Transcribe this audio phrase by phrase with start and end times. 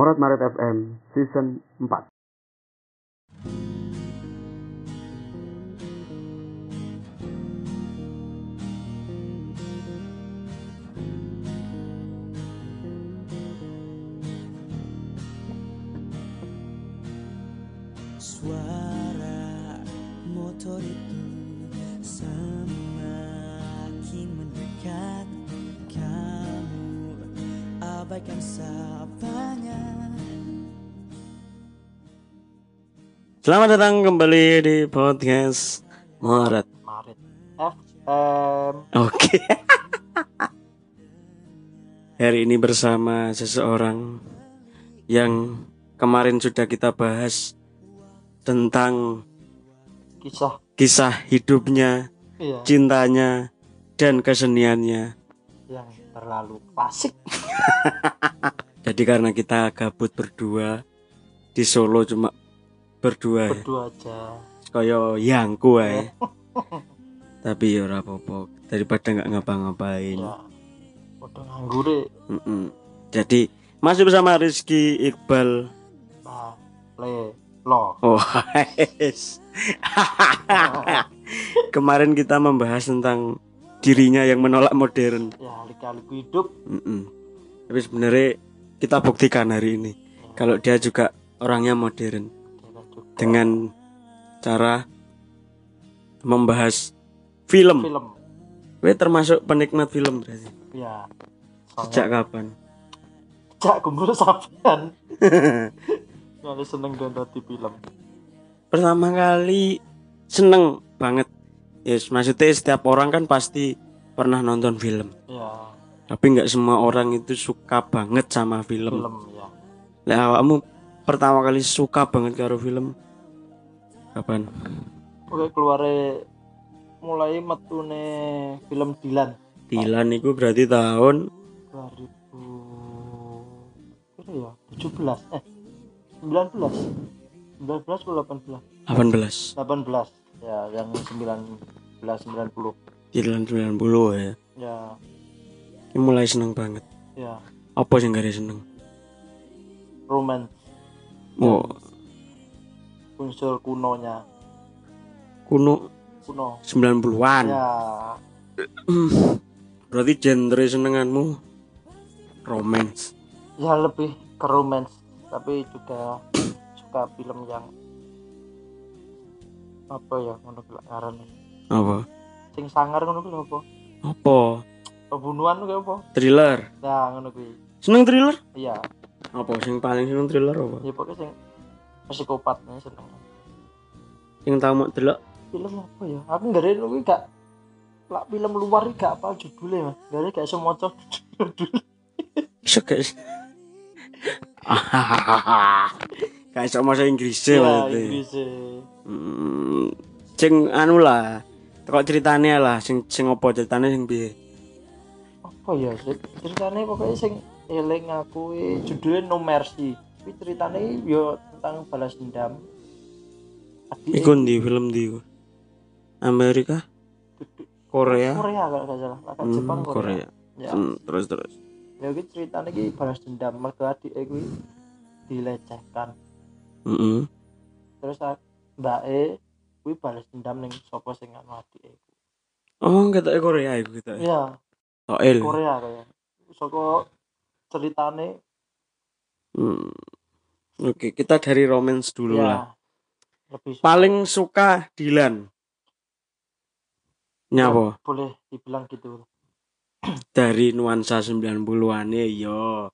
[0.00, 2.08] Morat Maret FM Season 4
[18.16, 19.84] Suara
[20.32, 21.09] motor itu
[28.10, 29.78] abaikan sapanya
[33.38, 35.86] Selamat datang kembali di podcast
[36.18, 36.66] Morat.
[36.82, 37.14] Maret
[37.54, 39.38] FM Oke.
[42.18, 44.18] Hari ini bersama seseorang
[45.06, 45.62] yang
[45.94, 47.54] kemarin sudah kita bahas
[48.42, 49.22] tentang
[50.18, 52.10] kisah kisah hidupnya,
[52.42, 53.54] iya cintanya,
[53.94, 55.14] dan keseniannya.
[55.70, 57.16] yang terlalu klasik
[58.84, 60.84] Jadi karena kita gabut berdua
[61.52, 62.28] di Solo cuma
[62.98, 63.52] berdua ya.
[63.52, 64.18] berdua aja
[64.70, 66.12] Kaya yangku ae.
[67.44, 70.14] Tapi ya ora apa-apa daripada nggak ngapa-ngapain.
[70.14, 70.36] ya
[71.18, 72.62] udah nganggur deh Mm-mm.
[73.10, 73.48] Jadi
[73.78, 75.68] masih bersama Rizky Iqbal.
[76.20, 76.52] nah
[76.96, 77.32] le
[77.64, 78.20] lo Oh.
[81.70, 83.36] Kemarin kita membahas tentang
[83.80, 85.32] dirinya yang menolak modern.
[85.36, 87.00] ya lika-liku hidup Mm-mm.
[87.66, 88.28] Tapi sebenarnya
[88.76, 89.92] kita buktikan hari ini
[90.34, 92.28] kalau dia juga orangnya modern
[92.60, 93.68] juga dengan
[94.40, 94.84] cara
[96.20, 96.92] membahas
[97.48, 97.80] film.
[97.84, 98.06] film
[98.80, 100.48] Gue termasuk penikmat film berarti.
[100.72, 101.04] ya
[101.76, 102.46] Sejak soalnya kapan?
[103.60, 104.80] sejak kumpul sampean
[106.40, 107.72] Nggak seneng di film
[108.72, 109.76] pertama kali
[110.24, 111.28] seneng banget
[111.84, 113.76] yes maksudnya setiap orang kan pasti
[114.14, 115.08] pernah nonton film.
[115.30, 115.70] Ya
[116.10, 119.46] tapi nggak semua orang itu suka banget sama film, film ya
[120.10, 120.58] Lah awakmu
[121.06, 122.98] pertama kali suka banget karo film?
[124.10, 124.50] Kapan?
[125.30, 125.78] Oke keluar
[126.98, 128.02] mulai metune
[128.66, 129.38] film Dilan.
[129.70, 131.30] Dilan itu berarti tahun?
[131.70, 134.50] 2000 kira ya?
[134.74, 134.98] 17
[135.30, 135.46] eh
[136.26, 136.58] 19
[137.62, 141.56] 19 atau 18 18 18 ya yang 19
[142.00, 143.76] 90 Dilan 90
[144.16, 144.32] ya.
[144.56, 144.76] Ya.
[145.92, 146.86] Ini mulai seneng banget.
[147.18, 147.42] Ya.
[147.74, 148.62] Apa sih gak ada seneng?
[150.06, 150.50] Romance.
[151.42, 151.66] Oh
[153.20, 154.24] unsur kunonya.
[155.44, 155.92] Kuno.
[156.24, 156.56] Kuno.
[156.64, 157.68] 90-an ya.
[159.92, 161.24] Berarti genre senenganmu
[162.48, 163.12] romance.
[163.60, 164.96] Ya lebih ke romance.
[165.28, 166.18] Tapi juga
[166.80, 167.68] suka film yang
[169.90, 171.14] apa ya ngono kuwi ngaran
[171.70, 171.96] apa?
[172.54, 173.58] Sing sangar ngono kuwi apa?
[174.06, 174.38] Apa?
[175.10, 175.94] Pembunuhan kuwi apa?
[176.14, 176.58] Thriller.
[176.78, 177.50] Ya ngono kuwi
[177.82, 178.38] seneng thriller?
[178.54, 178.78] Iya.
[179.34, 180.78] Apa sing paling seneng thriller apa?
[180.86, 181.30] Ya pokoknya sing
[182.06, 183.06] psikopatnya seneng.
[184.46, 185.18] Sing tau mau delok.
[185.50, 186.20] Film apa ya?
[186.30, 187.22] Aku nggak ada kuwi gak
[188.10, 189.96] lah film luar gak apa judulnya mas.
[190.10, 191.70] Gak ada gak semua judul.
[192.60, 193.16] Iso guys
[196.50, 198.02] Gak iso bahasa Inggris ya berarti.
[198.02, 198.30] Inggris.
[199.04, 199.86] Hmm,
[200.34, 201.46] sing anu lah.
[201.84, 204.30] Kok ceritanya lah sing sing apa ceritanya sing piye?
[205.40, 207.32] apa ya cer- ceritanya pokoknya sing
[207.66, 211.22] eling aku e, judulnya No Mercy tapi ceritanya yo
[211.52, 212.58] tentang balas dendam
[213.88, 215.10] Adik Iku di film di
[216.20, 216.84] Amerika,
[217.86, 220.26] Korea, Korea kalau gak salah agak Hmm, Jepang Korea, Korea.
[220.58, 221.52] ya Hmm, terus terus.
[221.98, 224.44] ya iki ceritanya iki balas dendam mergo adik kuwi
[225.26, 226.14] dilecehkan
[226.82, 227.20] Heeh.
[228.00, 228.40] terus a-
[228.74, 229.22] mbak E
[229.80, 231.84] kuwi balas dendam ning sapa sing anu adik
[232.80, 234.16] Oh, kata Korea iku kita.
[234.16, 234.56] ya
[235.04, 235.36] Soel.
[235.38, 236.06] Korea kayak
[236.50, 237.04] saka
[237.68, 238.40] ceritane
[239.50, 239.90] Hmm.
[240.80, 242.60] Oke, kita dari romance dulu ya lah.
[243.50, 245.44] lebih suka- Paling suka Dilan.
[247.50, 247.98] Nyapa?
[248.00, 249.26] boleh dibilang gitu
[250.32, 252.88] Dari nuansa 90-an yo.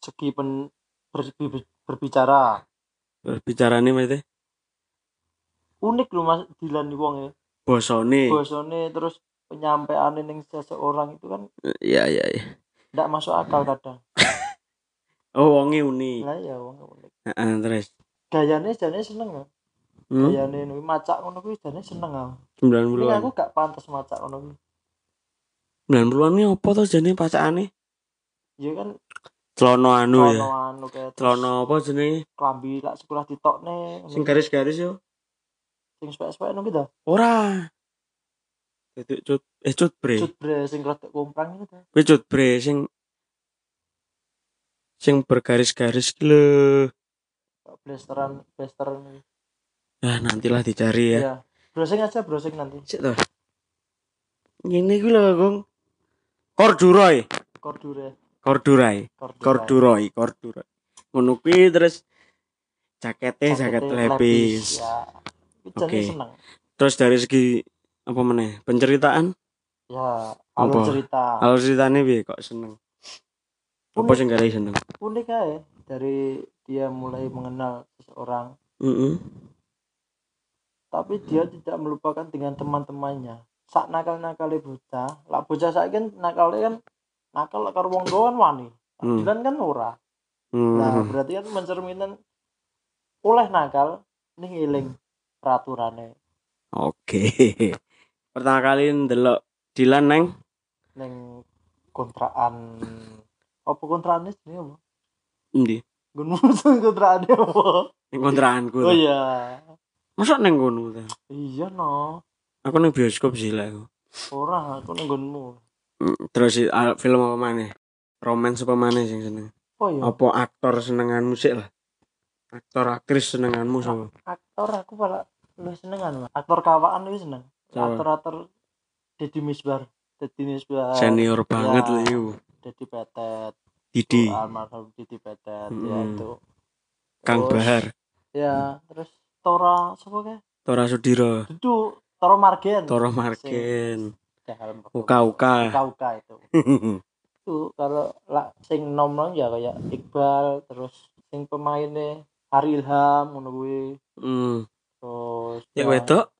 [0.00, 0.66] segi pen,
[1.12, 2.58] ber- ber- berbicara
[3.22, 4.20] Berbicarane maksudnya
[5.82, 7.30] unik loh mas Dilan nih wong ya
[7.66, 8.30] bosone.
[8.30, 11.42] bosone terus penyampaian ning seseorang itu kan
[11.82, 12.44] Iya, iya, iya.
[12.90, 13.98] tidak masuk akal kadang
[15.38, 16.18] Oh, wonge unik.
[16.22, 17.86] lah ya wong unik Heeh, terus.
[18.28, 19.44] gayane jane seneng ya
[20.12, 20.28] Hmm?
[20.28, 22.30] gayane kuwi macak ngono kuwi jane seneng ah
[22.60, 23.00] 90-an.
[23.00, 24.54] ini aku gak pantas macak ngono kuwi
[25.88, 27.64] 90-an ini apa tuh jenenge pacakane?
[28.60, 28.88] ya kan
[29.62, 30.42] Celana anu ya.
[30.42, 32.26] celana anu kayak Celana apa jenenge?
[32.34, 33.78] klambi lak sekolah ditokne
[34.10, 34.98] Sing garis-garis yo.
[36.02, 37.62] sing spek-spek ngono gitu Ora.
[38.98, 40.18] Duduk cut eh cut bre.
[40.18, 42.90] cut bre sing rada komprang itu ta Kuwi cut bre sing
[44.98, 46.44] Sing bergaris-garis ki lho.
[47.82, 49.22] blasteran blasteran
[50.02, 51.18] Nah, nantilah dicari ya.
[51.22, 51.34] ya
[51.70, 53.14] browsing aja browsing nanti Sik to.
[54.62, 55.56] Ngene ku lho, Gong.
[56.54, 57.26] Corduroy,
[57.58, 59.06] kordure corduroy,
[59.38, 60.66] corduroy, corduroy.
[61.14, 62.02] Ngono kuwi terus
[62.98, 64.82] jaketnya jaket lepis.
[64.82, 65.06] ya
[65.62, 66.02] Oke.
[66.02, 66.30] seneng
[66.74, 67.62] Terus dari segi
[68.02, 68.58] apa meneh?
[68.66, 69.30] Penceritaan?
[69.86, 70.66] ya Apa?
[70.66, 72.74] alur cerita Alur ceritanya piye kok seneng?
[73.94, 74.16] Apa Unik.
[74.18, 74.74] sing gak seneng?
[74.98, 79.20] unik aja dari dia mulai mengenal seseorang Heeh.
[80.88, 86.60] tapi dia tidak melupakan dengan teman-temannya sak nakal nakal bocah lah bocah saya kan nakalnya
[86.68, 86.74] kan
[87.32, 88.68] nakal karo wong kan wani
[88.98, 89.18] Hmm.
[89.18, 89.90] Dilan kan ora
[90.52, 90.78] Hmm.
[90.78, 92.12] nah berarti kan mencerminkan
[93.20, 94.04] oleh nakal
[94.36, 94.88] nih eling
[95.38, 96.14] peraturannya
[96.70, 97.28] Oke.
[98.32, 99.42] Pertama kali ndelok
[99.72, 100.24] Dilan neng
[100.92, 101.40] neng
[101.90, 102.78] kontrakan
[103.62, 104.74] apa kontrakan ini apa
[105.52, 105.76] endi?
[106.12, 106.36] gunung
[106.78, 107.64] kontrakan apa
[108.08, 108.78] Ning kontrakanku.
[108.78, 109.56] oh iya
[110.14, 111.02] Masa neng kono ta?
[111.26, 112.20] iya no
[112.62, 113.82] Aku neng bioskop sih lah aku.
[114.30, 115.71] ora aku neng gunung Mm,
[116.30, 117.70] Terus si- ah, film apa maneh?
[118.18, 119.50] Romance apa maneh sing seneng?
[119.78, 121.68] oh iya Apa aktor senenganmu sih lah?
[122.50, 124.06] Aktor aktris senenganmu sapa?
[124.24, 125.24] aktor aku malah
[125.58, 127.92] lu senengan aktor kawaan lu seneng Siapa?
[127.92, 128.34] aktor aktor
[129.18, 129.86] Deddy Misbar
[130.18, 131.92] Deddy Misbar Senior banget Ya.
[131.92, 132.26] lah iku.
[132.62, 133.54] Deddy Petet
[133.92, 136.08] Didi, almarhum Deddy Petet ya Mm-mm.
[136.08, 136.30] itu
[137.22, 137.84] Kang Terus, Bahar,
[138.32, 138.54] ya
[138.86, 139.10] terus
[139.42, 141.74] Tora siapa ke Tora Sudiro, itu
[142.16, 145.54] Tora Margen Toro Margen, Jalan Uka Uka.
[145.86, 146.34] Uka itu
[147.42, 150.94] itu kalau lah sing nom nom ya kayak Iqbal terus
[151.30, 153.82] sing pemainnya Ari Ilham ngono kuwi
[154.14, 154.68] Hmm.
[155.00, 156.30] terus Ya wedok,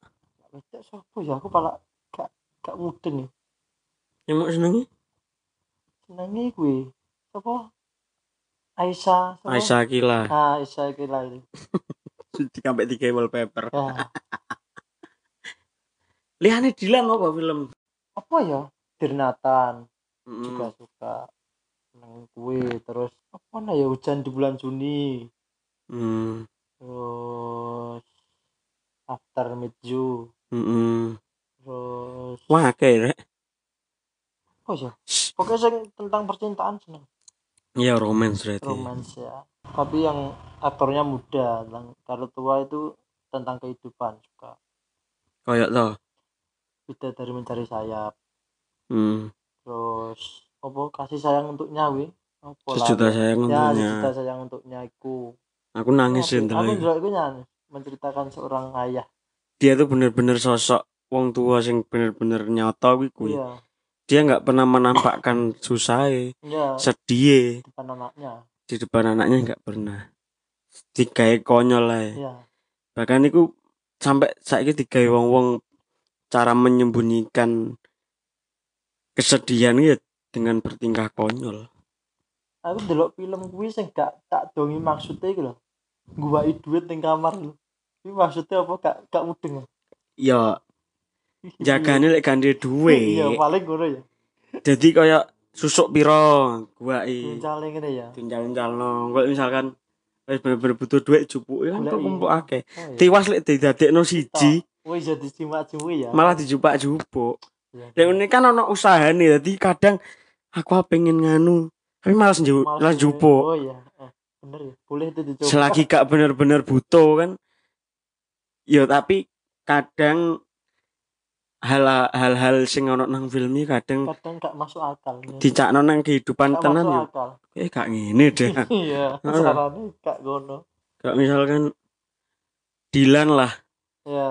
[0.54, 1.80] wedok sapa ya aku pala
[2.14, 2.28] gak
[2.62, 3.28] gak mudeng nih
[4.30, 4.86] yang mau senengi?
[6.06, 6.86] senenge kuwi
[7.34, 7.72] sapa
[8.78, 9.50] Aisyah sapa?
[9.52, 10.20] Aisyah Kila.
[10.30, 11.42] ah Aisyah kira itu
[12.62, 13.68] Sampai tiga wallpaper.
[13.74, 14.06] ya
[16.42, 17.60] Liane Dilan apa film?
[18.12, 18.60] Apa ya
[19.00, 19.88] Dirnatan
[20.22, 20.46] Mm.
[20.46, 21.14] juga suka
[21.90, 25.26] seneng kuwi terus apa nah ya hujan di bulan Juni
[25.90, 26.46] Hmm.
[26.78, 28.06] terus
[29.04, 31.18] After Meet You Mm-mm.
[31.58, 33.18] terus Wah, kayak
[34.62, 34.90] apa ya
[35.34, 37.02] pokoknya sing tentang percintaan seneng
[37.74, 38.62] Iya romance berarti.
[38.62, 39.42] romance ya
[39.74, 40.32] tapi yang
[40.62, 42.94] aktornya muda yang kalau tua itu
[43.28, 44.54] tentang kehidupan suka
[45.42, 45.86] Kayak to.
[46.92, 48.12] Beda dari mencari sayap
[48.86, 49.32] Hmm.
[49.64, 50.20] terus
[50.60, 52.12] apa kasih sayang untuk nyawi
[52.44, 53.88] apa lah Sejuta sayang ya untuknya.
[53.88, 55.32] sejuta sayang untuknya iku
[55.72, 56.76] Aku nangis aku ndelok.
[56.76, 57.42] juga itu nyanyi
[57.72, 59.06] menceritakan seorang ayah
[59.56, 63.32] Dia tuh bener-bener sosok wong tua sing bener-bener nyata kuwi kuwi.
[63.32, 63.56] iya
[64.04, 70.12] Dia nggak pernah menampakkan susah, iya sedih depan anaknya di depan anaknya nggak pernah.
[70.92, 72.04] Digawe konyol lah.
[72.12, 72.32] iya
[72.92, 73.48] Bahkan itu
[73.96, 75.46] sampai saiki digawe wong-wong
[76.32, 77.76] cara menyembunyikan
[79.12, 80.00] kesedihan ya
[80.32, 81.68] dengan bertingkah konyol.
[82.64, 85.54] aku delok film kuwi sing gak tak dongi maksudnya iku lho
[86.16, 87.52] nguwai duit ning kamar lho
[88.02, 89.66] ini maksudnya apa gak gak mudeng
[90.14, 90.60] Ya
[91.58, 93.18] jagane lek gandhe duwe.
[93.18, 94.02] iya paling ngono ya
[94.62, 97.24] Jadi kaya susuk piro gua i.
[97.40, 99.10] Tuncale ngene ya Tunjal-tunjalno.
[99.10, 99.72] Kok misalkan
[100.28, 101.92] wis bener-bener butuh duit jupuke kan Goleki.
[101.96, 102.62] kok kumpul akeh.
[102.62, 102.96] oh, iya.
[103.00, 107.38] Tiwas lek didadekno siji wis jadi simak ya malah dijupak-jupuk.
[107.72, 107.86] Iya.
[107.96, 109.96] Lek ngene kan ana usahane dadi kadang
[110.52, 111.70] aku pengen nganu
[112.02, 113.00] tapi malas Males malas ini.
[113.00, 113.42] jupuk.
[113.46, 114.10] oh iya Eh,
[114.42, 117.30] bener ya boleh itu dicoba Selagi gak bener-bener butuh kan.
[118.66, 119.30] Ya tapi
[119.62, 120.42] kadang
[121.62, 125.38] hal hal-hal sing ono nang film iki kadang kadang gak masuk akal ya.
[125.38, 127.00] dicakno nang kehidupan Gak tenan yo.
[127.06, 128.50] akal Eh gak ngene deh.
[128.82, 129.40] iya Heeh.
[129.40, 130.66] caranya gak ngono
[130.98, 131.62] Kayak misalkan
[132.92, 133.61] Dilan lah.
[134.06, 134.28] Ya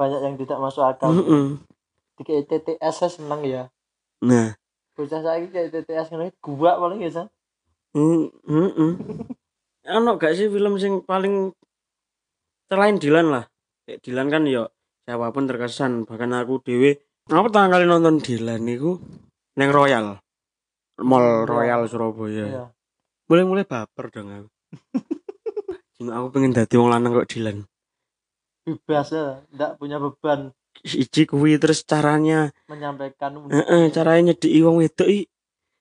[0.00, 1.60] banyak yang tidak masuk akal Heeh.
[2.16, 3.62] di kayak TTS saya seneng ya
[4.20, 4.52] Nah,
[4.92, 7.26] bocah saya kayak TTS ngene gua paling ya San.
[7.96, 8.92] mm, heeh.
[9.96, 11.56] Ono gak sih film sing paling
[12.68, 13.44] selain Dilan lah.
[13.88, 14.68] Kayak Dilan kan yo
[15.08, 17.00] siapa pun terkesan bahkan aku dewe
[17.32, 19.00] aku pertama kali nonton Dilan niku
[19.56, 20.20] neng Royal
[21.00, 21.48] Mall.
[21.48, 22.44] Royal Surabaya.
[22.44, 22.64] Iya.
[23.32, 24.48] Mulai mulai baper dong aku.
[25.96, 27.64] Cuma aku pengen dadi wong lanang kok Dilan.
[28.70, 35.04] Bebas ya ndak punya beban Iji kuwi terus caranya, menyampaikan heeh, caranya nyediki wong wedok
[35.04, 35.26] i.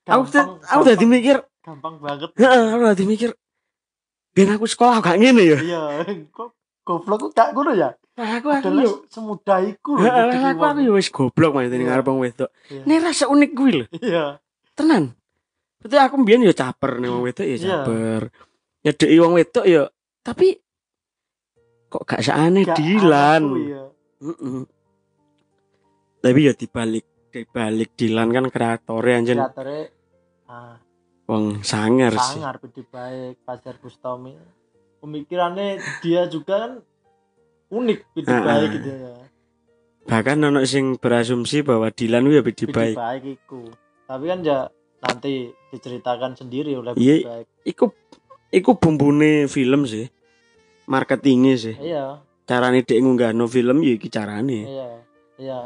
[0.03, 3.29] Aku gampang, aku dadi gampang- mikir, gampang banget heeh, aku dadi mikir
[4.33, 5.57] biar aku sekolah gak ngene ya.
[5.61, 5.81] iya
[6.29, 6.51] kok
[6.83, 10.93] goblok gak ngono ya Lah aku aku yo semudah iku lho lah aku aku yo
[10.99, 11.87] wis goblok maksudnya Iya.
[11.87, 12.49] ngarep wong wedok.
[12.67, 12.81] Iya.
[12.83, 14.41] Ini rasa unik kuwi lho, iya
[14.75, 15.15] tenan.
[15.79, 17.61] Berarti aku mbiyen ya caper nih wong wedok ya Iya.
[17.87, 18.21] caper.
[18.83, 19.83] Dek wong wedok ya
[20.19, 20.59] tapi
[21.89, 23.43] kok gak seaneh Gak Dilan.
[23.43, 23.83] aku ya.
[24.21, 24.61] Heeh.
[26.19, 29.83] Tapi ya dibalik dibalik Dilan kan kreatornya anjen Kreatornya
[30.45, 30.75] ah,
[31.25, 32.37] wong sangar sih.
[32.37, 34.33] sangar budi baik Fajar Bustami
[34.97, 35.67] pemikirannya
[35.99, 36.71] dia juga kan
[37.69, 38.73] unik budi Ah, baik ah.
[38.73, 39.13] gitu ya
[40.01, 42.95] Bahkan ono sing berasumsi bahwa Dilan ya budi baik.
[42.95, 43.69] baik iku
[44.03, 44.65] tapi kan ya
[44.99, 47.15] nanti diceritakan sendiri oleh Iya.
[47.15, 47.85] budi baik Iku
[48.49, 50.09] iku bumbune film sih.
[50.89, 51.75] Marketingnya sih.
[51.77, 54.65] iya Carane dhek ngunggahno film ya iki carane.
[54.65, 54.89] iya
[55.37, 55.57] iya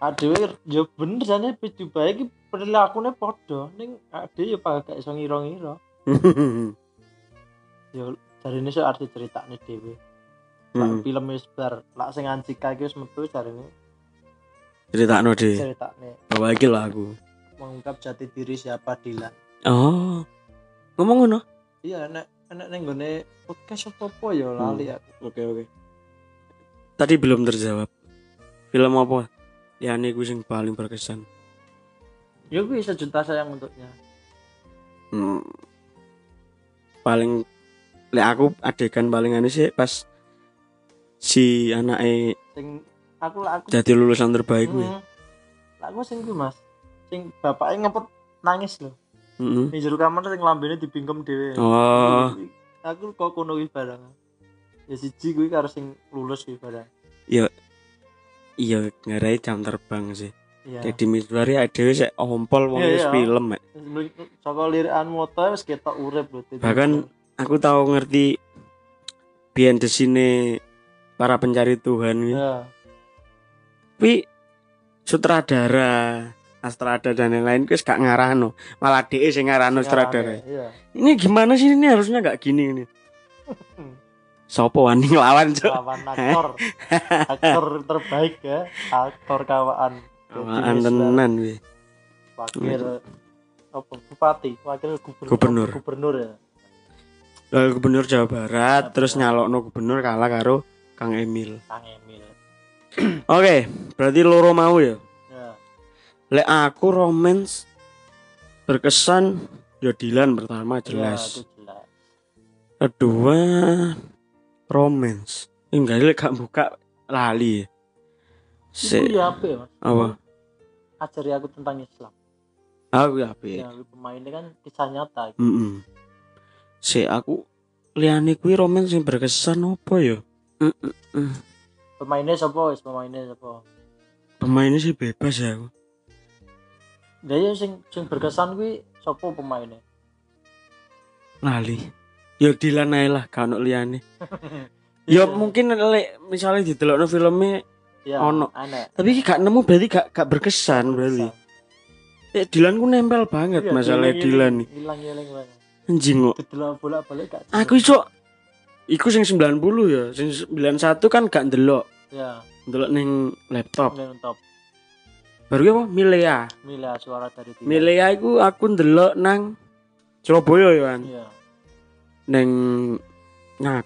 [0.00, 5.10] adewe ya bener jane budi baik iki perilakunya podo ning ade ya pakai gak iso
[5.12, 5.74] ngira-ngira
[7.92, 8.04] ya
[8.38, 9.94] dari ini arti cerita nih dewe
[10.68, 10.84] Hmm.
[10.84, 13.72] Lah film wis bar lak sing anjika iki wis metu jarine
[14.86, 15.56] Critakno deh.
[15.56, 17.04] ceritane Bahwa iki lho aku.
[17.56, 19.32] mengungkap jati diri siapa Dilan
[19.64, 20.20] Oh.
[20.94, 21.38] Ngomong ngono.
[21.80, 23.10] iya enek enek ning gone
[23.44, 25.64] podcast apa apa ya lali aku Oke oke.
[26.94, 27.86] Tadi belum terjawab.
[28.68, 29.28] Film apa?
[29.78, 31.22] Ya ini gue sing paling berkesan.
[32.48, 33.84] ya gue sejuta sayang untuknya
[35.08, 35.44] Hmm.
[37.00, 37.44] Paling
[38.08, 40.08] lek aku adegan paling aneh sih pas
[41.20, 42.80] si anaknya sing
[43.18, 44.80] aku lah aku jadi lulusan terbaik gue.
[44.80, 45.00] Hmm.
[45.76, 46.56] lah aku sing gue mas
[47.08, 48.04] sing bapaknya ngempet
[48.40, 48.96] nangis loh
[49.38, 49.66] Heeh.
[49.70, 52.34] di jero kamar sing lambene dibingkem dhewe Oh,
[52.82, 54.02] aku kok kono kuwi barang
[54.86, 56.86] ya siji kuwi karo sing lulus kuwi barang
[58.58, 60.34] iya ngarai jam terbang sih.
[60.66, 63.12] iya Jadi Misbari dhewe sik ompol wong Iya, wis iya.
[63.14, 63.44] film.
[63.48, 63.62] Mek.
[64.42, 66.90] saka lirikan moto wis ketok urip lho Bahkan
[67.38, 68.36] aku tahu ngerti
[69.54, 70.58] the scene
[71.14, 72.34] para pencari Tuhan gitu.
[72.34, 72.66] ya
[73.98, 74.22] Tapi
[75.02, 78.52] sutradara, Astrada dan lain-lain wis gak ngarano.
[78.78, 80.42] Malah DE sing ngarano sutradara.
[80.42, 82.84] iya Ini gimana sih ini harusnya gak gini ini.
[84.48, 85.68] Sopo wani nglawan, Cuk?
[85.68, 86.46] lawan aktor
[87.36, 90.00] aktor terbaik ya aktor kawaan
[90.32, 91.60] Awaan tenan wi.
[92.32, 93.04] wakil
[93.68, 95.68] apa bupati wakil gubernur Gubernur.
[95.76, 96.32] gubernur ya
[97.48, 100.64] Lalu gubernur Jawa Barat Jawa terus nyalokno gubernur kalah karo
[100.96, 101.60] Kang Emil.
[101.68, 102.24] Kang Emil
[103.28, 104.96] Oke, berarti loro mau ya.
[106.28, 107.64] Ya Lek aku romance
[108.64, 109.40] berkesan
[109.80, 111.40] ya Dilan pertama ya, jelas.
[111.56, 111.84] jelas
[112.78, 113.40] Kedua
[114.68, 115.48] romance.
[115.68, 116.64] Enggak lek gak buka
[117.08, 117.64] lali.
[118.70, 120.06] Si ya apa ya mas apa?
[120.98, 122.12] ajari aku tentang Islam
[122.88, 123.58] Aku ya apik.
[123.58, 125.82] ya pemainnya kan kisah nyata Heeh.
[126.78, 127.42] Si aku
[127.98, 130.18] liyane kuwi romance sing berkesan apa ya?
[130.62, 131.32] Mm-mm.
[131.98, 133.62] pemainnya siapa pemainnya siapa
[134.38, 135.66] Pemainnya sih bebas ya aku.
[137.20, 139.80] Dia ya sing sing berkesan kuwi siapa pemainnya
[141.38, 141.78] Lali.
[142.38, 143.98] Ya Dilan ae lah gak ono liyane.
[145.08, 145.32] Ya Iya.
[145.32, 147.64] mungkin lek misalnya didelokno filmnya
[148.04, 148.52] ya, ono.
[148.52, 151.24] aneh tapi iki gak nemu berarti gak gak berkesan berarti.
[152.36, 154.68] Eh Dilan ku nempel banget Iya, masalah Dilan nih.
[154.68, 155.56] hilang hilang banget
[155.88, 156.36] Anjing kok.
[156.38, 158.04] Didelok bolak-balik gak Aku iso
[158.84, 159.56] iku sing 90
[159.88, 161.88] ya, sing 91 kan gak ndelok.
[162.12, 163.08] ya Ndelok ning
[163.48, 163.96] laptop.
[163.96, 164.36] Milea top
[165.48, 165.82] Baru apa?
[165.88, 166.38] Milea.
[166.60, 169.56] Milea suara dari Dilan Milea iku aku ndelok nang
[170.20, 171.00] Surabaya ya kan.
[171.08, 171.24] iya
[172.28, 172.50] Neng
[173.56, 173.84] ngak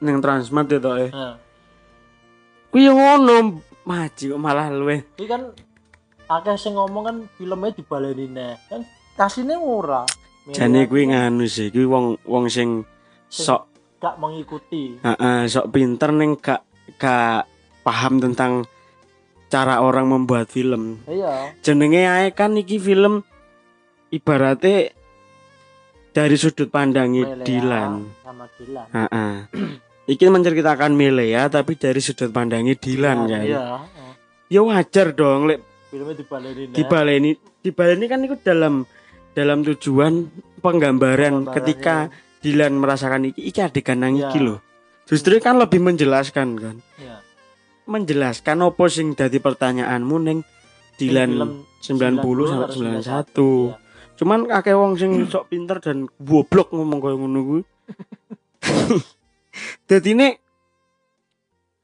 [0.00, 1.10] neng Transmart itu eh.
[1.12, 1.36] nah
[2.72, 5.02] Kuwi ngono maji kok malah luwe.
[5.18, 5.42] ini kan
[6.30, 8.80] akeh sing ngomong kan filmnya dibaleni neh kan
[9.18, 10.06] kasihnya murah
[10.54, 12.86] Jane kuwi nganu sih, kuwi wong wong sing
[13.28, 13.68] sok
[14.00, 16.64] gak mengikuti Heeh, sok pinter neng gak
[16.96, 17.44] gak
[17.84, 18.64] paham tentang
[19.50, 21.02] cara orang membuat film.
[21.04, 23.26] iya Jenenge ae kan iki film
[24.08, 24.94] ibaratnya
[26.10, 27.92] dari sudut pandangnya Milea Dilan.
[28.22, 29.32] sama Dilan Heeh.
[30.10, 33.42] Iki menceritakan Milea tapi dari sudut pandangnya Dilan kan.
[33.42, 33.62] iya
[34.46, 37.30] Ya wajar dong lek filmnya dibaleni dibaleni
[37.60, 38.82] dibaleni kan itu dalam
[39.30, 40.26] dalam tujuan
[40.58, 41.96] penggambaran Penggambaran, ketika
[42.40, 44.46] Dilan merasakan iki iki adegan nang iki Iya.
[44.46, 44.56] lho.
[45.06, 46.76] Justru kan lebih menjelaskan kan.
[46.96, 47.18] iya
[47.90, 50.38] menjelaskan apa sing dadi pertanyaanmu neng
[50.94, 51.30] Dilan
[51.82, 54.20] Film 90 sampai 91.
[54.20, 57.62] Cuman akeh wong sing sok pinter dan goblok ngomong koyo ngono kuwi.
[59.88, 60.34] Dadi nek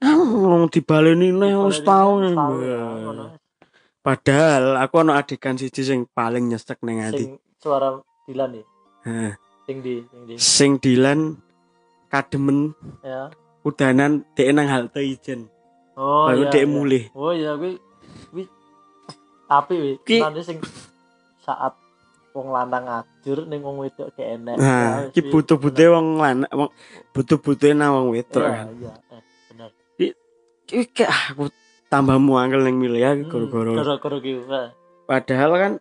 [0.04, 2.20] wong dibaleni neh wis tau.
[2.22, 3.32] ya,
[4.04, 7.26] Padahal aku ono adegan siji sing paling nyesek ning ati.
[7.56, 7.98] suara
[8.28, 8.64] Dilan nih
[9.02, 9.32] Heeh.
[9.66, 11.34] sing di sing di Sing Dilan
[12.12, 12.70] kademen
[13.02, 13.32] ya
[13.66, 15.50] udanan dhek nang halte ijen.
[15.96, 17.00] Oh Baru iya, dhek iya.
[17.12, 17.72] oh iya kuwi
[18.30, 18.44] kuwi
[19.46, 20.58] tapi wi Ki- nanti sing
[21.40, 21.74] saat
[22.30, 24.60] wong lanang ajur ning wong wedok gak enek.
[24.60, 26.70] Nah, Ya, iki wis, butuh-butuh wong lanang wong
[27.10, 28.66] butuh-butuh nang wong wedok Iya, kan.
[28.76, 28.92] iya.
[29.08, 29.68] Eh, bener.
[30.68, 31.48] Iki kayak aku
[31.86, 33.72] tambah muangkel ning milih ya Hmm, gara-gara.
[33.80, 34.32] Gara-gara ki.
[35.06, 35.72] Padahal kan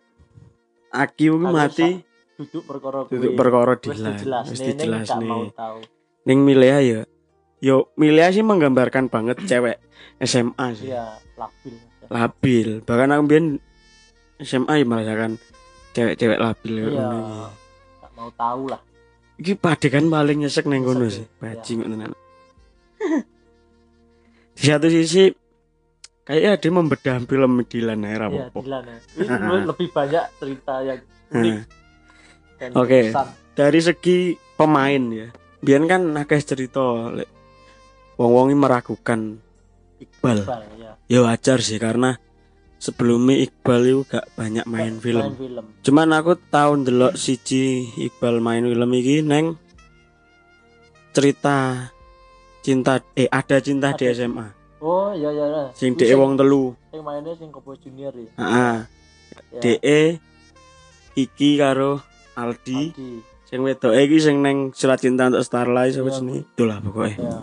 [0.95, 2.05] Aki mati
[2.35, 3.35] Duduk perkara duduk kuwi.
[3.35, 4.15] perkara Wis dilan.
[4.15, 5.51] dijelas Wis dijelas nih.
[6.23, 7.01] Ning milih ya.
[7.57, 9.79] Yo milih sih menggambarkan banget cewek
[10.19, 10.91] SMA sih.
[10.91, 11.75] Iya, labil.
[12.07, 12.69] Labil.
[12.81, 13.45] Bahkan aku biyen
[14.37, 15.31] SMA ya merasakan
[15.91, 17.07] cewek-cewek labil Iya.
[17.97, 18.81] Gak mau tahu lah.
[19.35, 21.23] Iki padekan paling nyesek ning kono sih.
[21.39, 21.55] ya.
[21.55, 22.11] Bajing tenan.
[24.55, 25.27] Di satu sisi
[26.23, 28.57] kayaknya dia membedah film Dilan ya Iya, apa-apa.
[28.57, 28.97] Dilan ya.
[29.19, 30.99] Ini lebih banyak cerita yang
[31.31, 31.55] unik
[32.55, 33.11] Nah, Oke.
[33.11, 33.27] berkesan.
[33.51, 34.17] dari segi
[34.55, 35.27] pemain ya.
[35.59, 37.27] Biar kan akeh cerita lek
[38.15, 39.19] wong-wong ini meragukan
[39.95, 40.43] Iqbal.
[40.43, 40.91] Iqbal, ya.
[41.07, 42.19] Ya wajar sih karena
[42.77, 45.23] sebelumnya Iqbal itu gak banyak main film.
[45.23, 45.65] Main film.
[45.81, 49.55] Cuman aku tahu ndelok siji Iqbal main film iki neng
[51.15, 51.89] cerita
[52.59, 54.15] cinta eh ada cinta di Ada.
[54.27, 54.47] SMA.
[54.83, 55.45] Oh, iya iya.
[55.47, 55.63] iya.
[55.73, 56.75] Sing DE wong telu.
[56.91, 58.29] sing mainnya sing Kobo Junior ya.
[58.35, 58.75] Heeh.
[59.55, 60.01] Ya, DE
[61.15, 62.03] iki karo
[62.35, 62.91] Aldi.
[62.91, 63.11] Aldi.
[63.47, 66.17] Sing wedoke iki sing neng surat cinta untuk Starlight sapa Iya.
[66.19, 66.41] jenenge?
[66.53, 67.15] Itulah pokoknya.
[67.15, 67.37] Ya.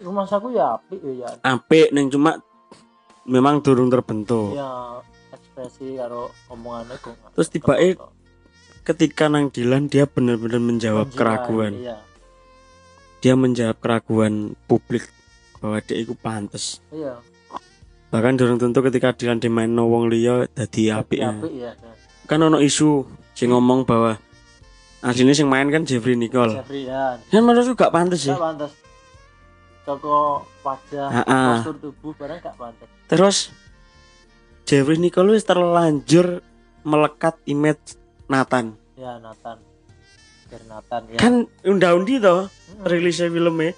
[0.00, 1.30] Rumah saku ya apik ya.
[1.40, 2.40] Apik neng cuma
[3.24, 4.56] memang durung terbentuk.
[4.56, 7.14] Ya ekspresi karo omongannya kok.
[7.36, 8.10] Terus tiba-tiba ketok-tok.
[8.80, 11.72] Ketika nang Dilan dia benar-benar menjawab Menjiwai, keraguan.
[11.76, 11.96] Iya.
[13.20, 15.04] Dia menjawab keraguan publik
[15.60, 16.80] bahwa dia itu pantes.
[16.88, 17.20] Iya.
[18.10, 21.20] Bahkan durung tentu ketika Dilan dimain wong liya dadi apik.
[21.20, 21.30] ya.
[21.36, 21.72] Apik ya.
[22.24, 23.04] Kan ono isu
[23.36, 24.16] sing ngomong bahwa
[25.04, 26.56] aslinya sing main kan Jeffrey Nicole.
[26.56, 27.20] Jeffrey ya.
[27.28, 28.32] Kan menurutku gak pantes sih.
[28.32, 28.72] Gak pantas.
[29.80, 32.88] Toko wajah, postur tubuh barang gak pantas.
[33.08, 33.36] Terus
[34.68, 36.44] Jeffrey Nicole wis terlanjur
[36.84, 37.96] melekat image
[38.28, 38.76] Nathan.
[38.94, 39.58] Ya Nathan.
[40.46, 41.18] Biar Nathan ya.
[41.18, 42.86] Kan unda-undi toh Hmm.
[42.86, 43.72] rilisnya filmnya.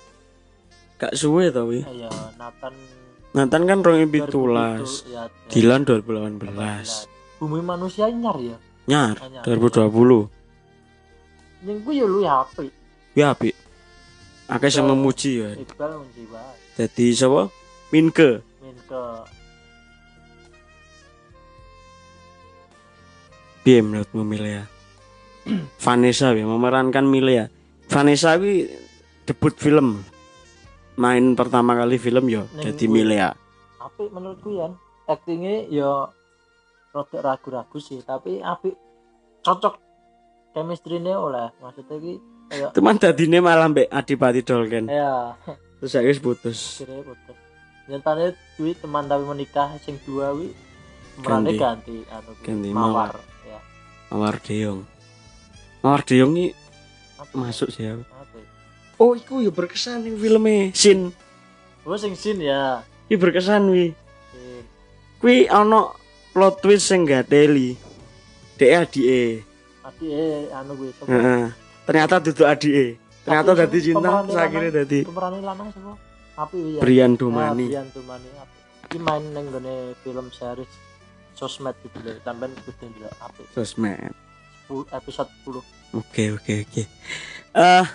[0.99, 1.81] Gak suwe toh wi.
[1.97, 2.75] Ya Nathan
[3.33, 4.29] Nathan kan 2017.
[4.29, 5.49] 2017, ya, ya.
[5.49, 7.09] Dilan 2018.
[7.41, 8.57] Bumi manusia nyar ya.
[8.85, 9.43] Nyar Anyar.
[9.49, 10.29] 2020.
[11.65, 12.71] Yang gue ya lu ya apik.
[13.15, 13.55] Ya apik.
[14.53, 15.51] Akeh sing memuji ya.
[15.57, 16.41] Iqbal menjiwa.
[16.77, 17.49] Jadi sapa?
[17.89, 18.45] Minke.
[18.61, 19.03] Min ke
[23.65, 24.69] Piye menurutmu Milea?
[25.85, 27.49] Vanessa ya memerankan Milea.
[27.89, 28.69] Vanessa wi
[29.25, 30.05] debut film.
[31.01, 32.93] Main pertama kali film yo jadi gue.
[32.93, 33.33] Milea.
[33.81, 34.69] apik menurutku ya.
[35.09, 36.13] Aktingnya ya
[36.93, 38.77] rada ragu-ragu sih, tapi apik
[39.41, 39.81] cocok
[40.53, 42.32] chemistry-nya oleh maksudnya ki kayak
[42.73, 44.87] Teman dadine malah mbek Adipati Dolken.
[44.87, 45.33] ya
[45.81, 46.79] Terus saya wis putus.
[46.79, 47.37] kira putus
[47.83, 50.55] nyatanya kuwi teman tapi menikah sing dua wi
[51.19, 53.59] pemerannya ganti anu kuwi, Ganti mawar ya
[54.09, 54.81] Mawar Deong.
[55.83, 56.47] Mawar Deong ini
[57.19, 57.35] Apa?
[57.35, 57.99] masuk sih ya?
[58.97, 61.11] Oh, iku ya berkesan ning filmnya Sin.
[61.83, 63.91] oh sing sin ya Iki berkesan wi.
[65.19, 65.91] Kuwi ana
[66.31, 67.75] plot twist sing gateli.
[68.55, 69.43] Dek adike.
[69.83, 71.45] Adi eh anu gue sapa Heeh.
[71.83, 72.87] Ternyata duduk adike.
[73.23, 75.95] Ternyata dadi cinta, pemeran terus akhirnya dadi pemerannya lanang sapa
[76.33, 77.67] api ya Brian Ah, Domani.
[77.71, 80.73] Brian Domani api iki main neng gone film series
[81.33, 84.11] sosmed gitu loh tambahan gede dulu api Sosmed.
[84.67, 86.83] 10 episode 10 Oke, oke, oke.
[87.53, 87.87] Eh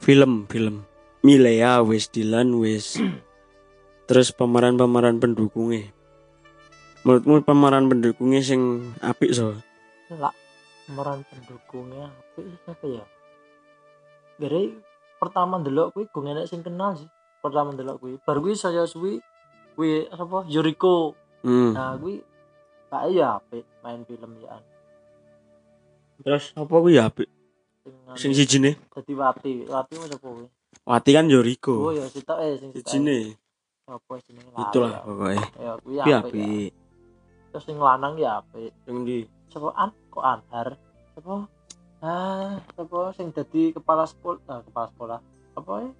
[0.00, 0.82] film, film.
[1.22, 2.96] Milea wis Dilan wis.
[4.06, 5.90] Terus pemeran-pemeran pendukungnya.
[7.04, 8.60] Menurutmu pemeran pendukungnya sing
[8.98, 9.54] apik so?
[10.08, 10.30] lah
[10.86, 13.04] pemeran pendukungnya apa siapa ya
[14.36, 14.72] dari
[15.16, 19.18] pertama delok kuwi gue enek sing kenal sih pertama delok kuwi baru kuwi saya suwi
[19.74, 21.70] kuwi apa Yuriko Hmm.
[21.72, 22.26] nah kuwi
[22.86, 24.58] pak ya apik main film ya
[26.16, 27.28] Terus apa kuwi ya apik?
[27.84, 28.74] Sing sing sijine?
[28.90, 30.46] dadi wati wati mas apa kuwi
[30.82, 31.74] Wati kan oh Yoriko.
[31.92, 33.36] ya sitok eh sing sitok Sijine.
[33.86, 35.00] apa jenenge lali Itulah ya.
[35.02, 35.44] pokoknya.
[35.54, 36.74] ya kuwi Kuwi apik ya.
[37.52, 39.18] terus sing lanang ya apik Sing di
[39.56, 39.90] sapa an?
[40.12, 40.68] Kok anhar?
[41.16, 41.34] Apa
[42.04, 45.18] ah apa sing dadi kepala sekolah ah, kepala sekolah.
[45.56, 45.90] Apa ya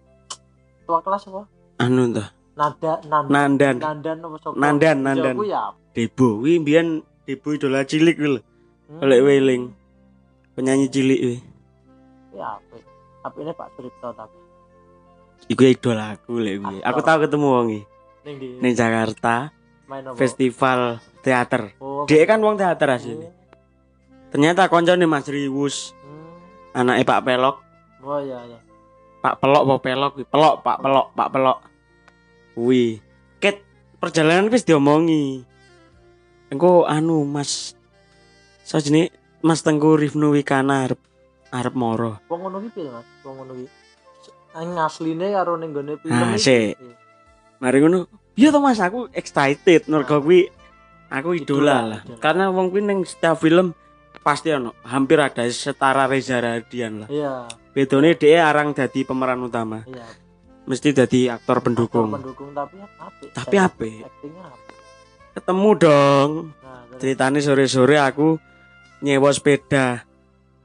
[0.84, 1.42] tua kelas apa?
[1.80, 2.36] Anu ta?
[2.56, 3.32] nada nanda.
[3.32, 3.76] Nandan.
[3.80, 4.54] nandan apa sapa?
[4.60, 5.34] Nandan, Nandan.
[5.40, 6.44] kuwi ya Debo.
[6.44, 9.72] Kuwi mbiyen Debo idola cilik kuwi hmm, Oleh Weling.
[10.52, 11.38] Penyanyi cilik kuwi.
[12.36, 12.84] ya apik
[13.24, 14.38] apiknya Pak Suripto tapi.
[15.48, 16.76] Iku idola aku lek kuwi.
[16.84, 17.82] Aku tahu ketemu wong iki.
[18.60, 19.56] Ning Jakarta.
[19.86, 20.18] Main apa?
[20.18, 21.78] Festival teater.
[21.78, 23.14] oh, Dia kan wong teater asli.
[24.30, 26.76] Ternyata koncone Mas Riwus, hmm.
[26.76, 27.56] anaknya Pak Pelok,
[28.02, 28.58] oh ya ya
[29.26, 30.12] Pak Pelok apa Pelok?
[30.30, 31.58] Pelok, Pak Pelok, Pak Pelok.
[32.54, 33.02] Kuwi.
[33.42, 33.58] Ket
[33.98, 35.42] perjalanan wis diomongi.
[36.46, 37.74] Engko anu Mas
[38.62, 39.10] sajene
[39.42, 41.02] Mas Tengku Rifnu Wikana arep
[41.50, 42.22] arep moro.
[42.30, 43.06] Wong ngono ki piye, Mas?
[43.26, 43.66] Wong ngono ki.
[44.56, 46.46] Ning asline karo ning gone film Ah, iki.
[46.46, 46.78] sik.
[47.58, 48.06] Mari ngono.
[48.38, 50.46] Iya to Mas, aku excited mergo kuwi
[51.10, 52.00] aku idola lah.
[52.22, 53.74] Karena wong kuwi ning setiap film
[54.26, 57.08] pasti ono hampir ada setara Reza Radian lah.
[57.08, 60.02] Iya, Bedone dia arang dadi pemeran utama, iya.
[60.66, 62.10] mesti dadi aktor pendukung.
[62.10, 63.30] Aktor pendukung tapi apik.
[63.30, 63.96] Tapi apik.
[64.02, 64.32] Apik.
[65.32, 66.30] Ketemu dong.
[66.56, 68.40] Nah, Ceritane sore-sore aku
[68.98, 70.02] nyewa sepeda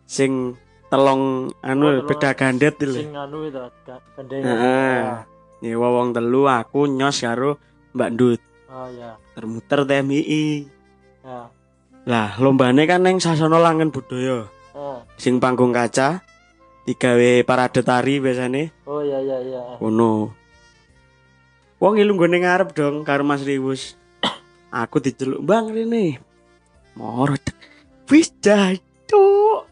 [0.07, 0.55] sing
[0.87, 2.95] telong anu Oh, sepeda gandet itu.
[2.97, 4.47] sing anu itu ga- gandengan.
[4.47, 4.95] Heeh.
[4.97, 5.15] Ya.
[5.61, 7.61] Nyewa wong telu aku nyos karo
[7.93, 9.19] Mbak Ndut Oh iya.
[9.35, 10.65] termuter TMI.
[11.21, 11.51] Ya.
[12.09, 14.49] Lah, lombane kan neng Sasono Langen Budaya.
[14.73, 14.99] Eh.
[15.21, 16.25] Sing panggung kaca
[16.81, 19.61] digawe parade tari biasane Oh iya iya iya.
[19.77, 20.33] ngono.
[21.77, 23.97] Wong ilu nggone ngarep dong karo Mas Riwus.
[24.81, 26.17] Aku diceluk, "Bang rene."
[26.97, 27.37] Moro.
[27.37, 27.57] Dek.
[28.09, 29.65] Wis jatuh.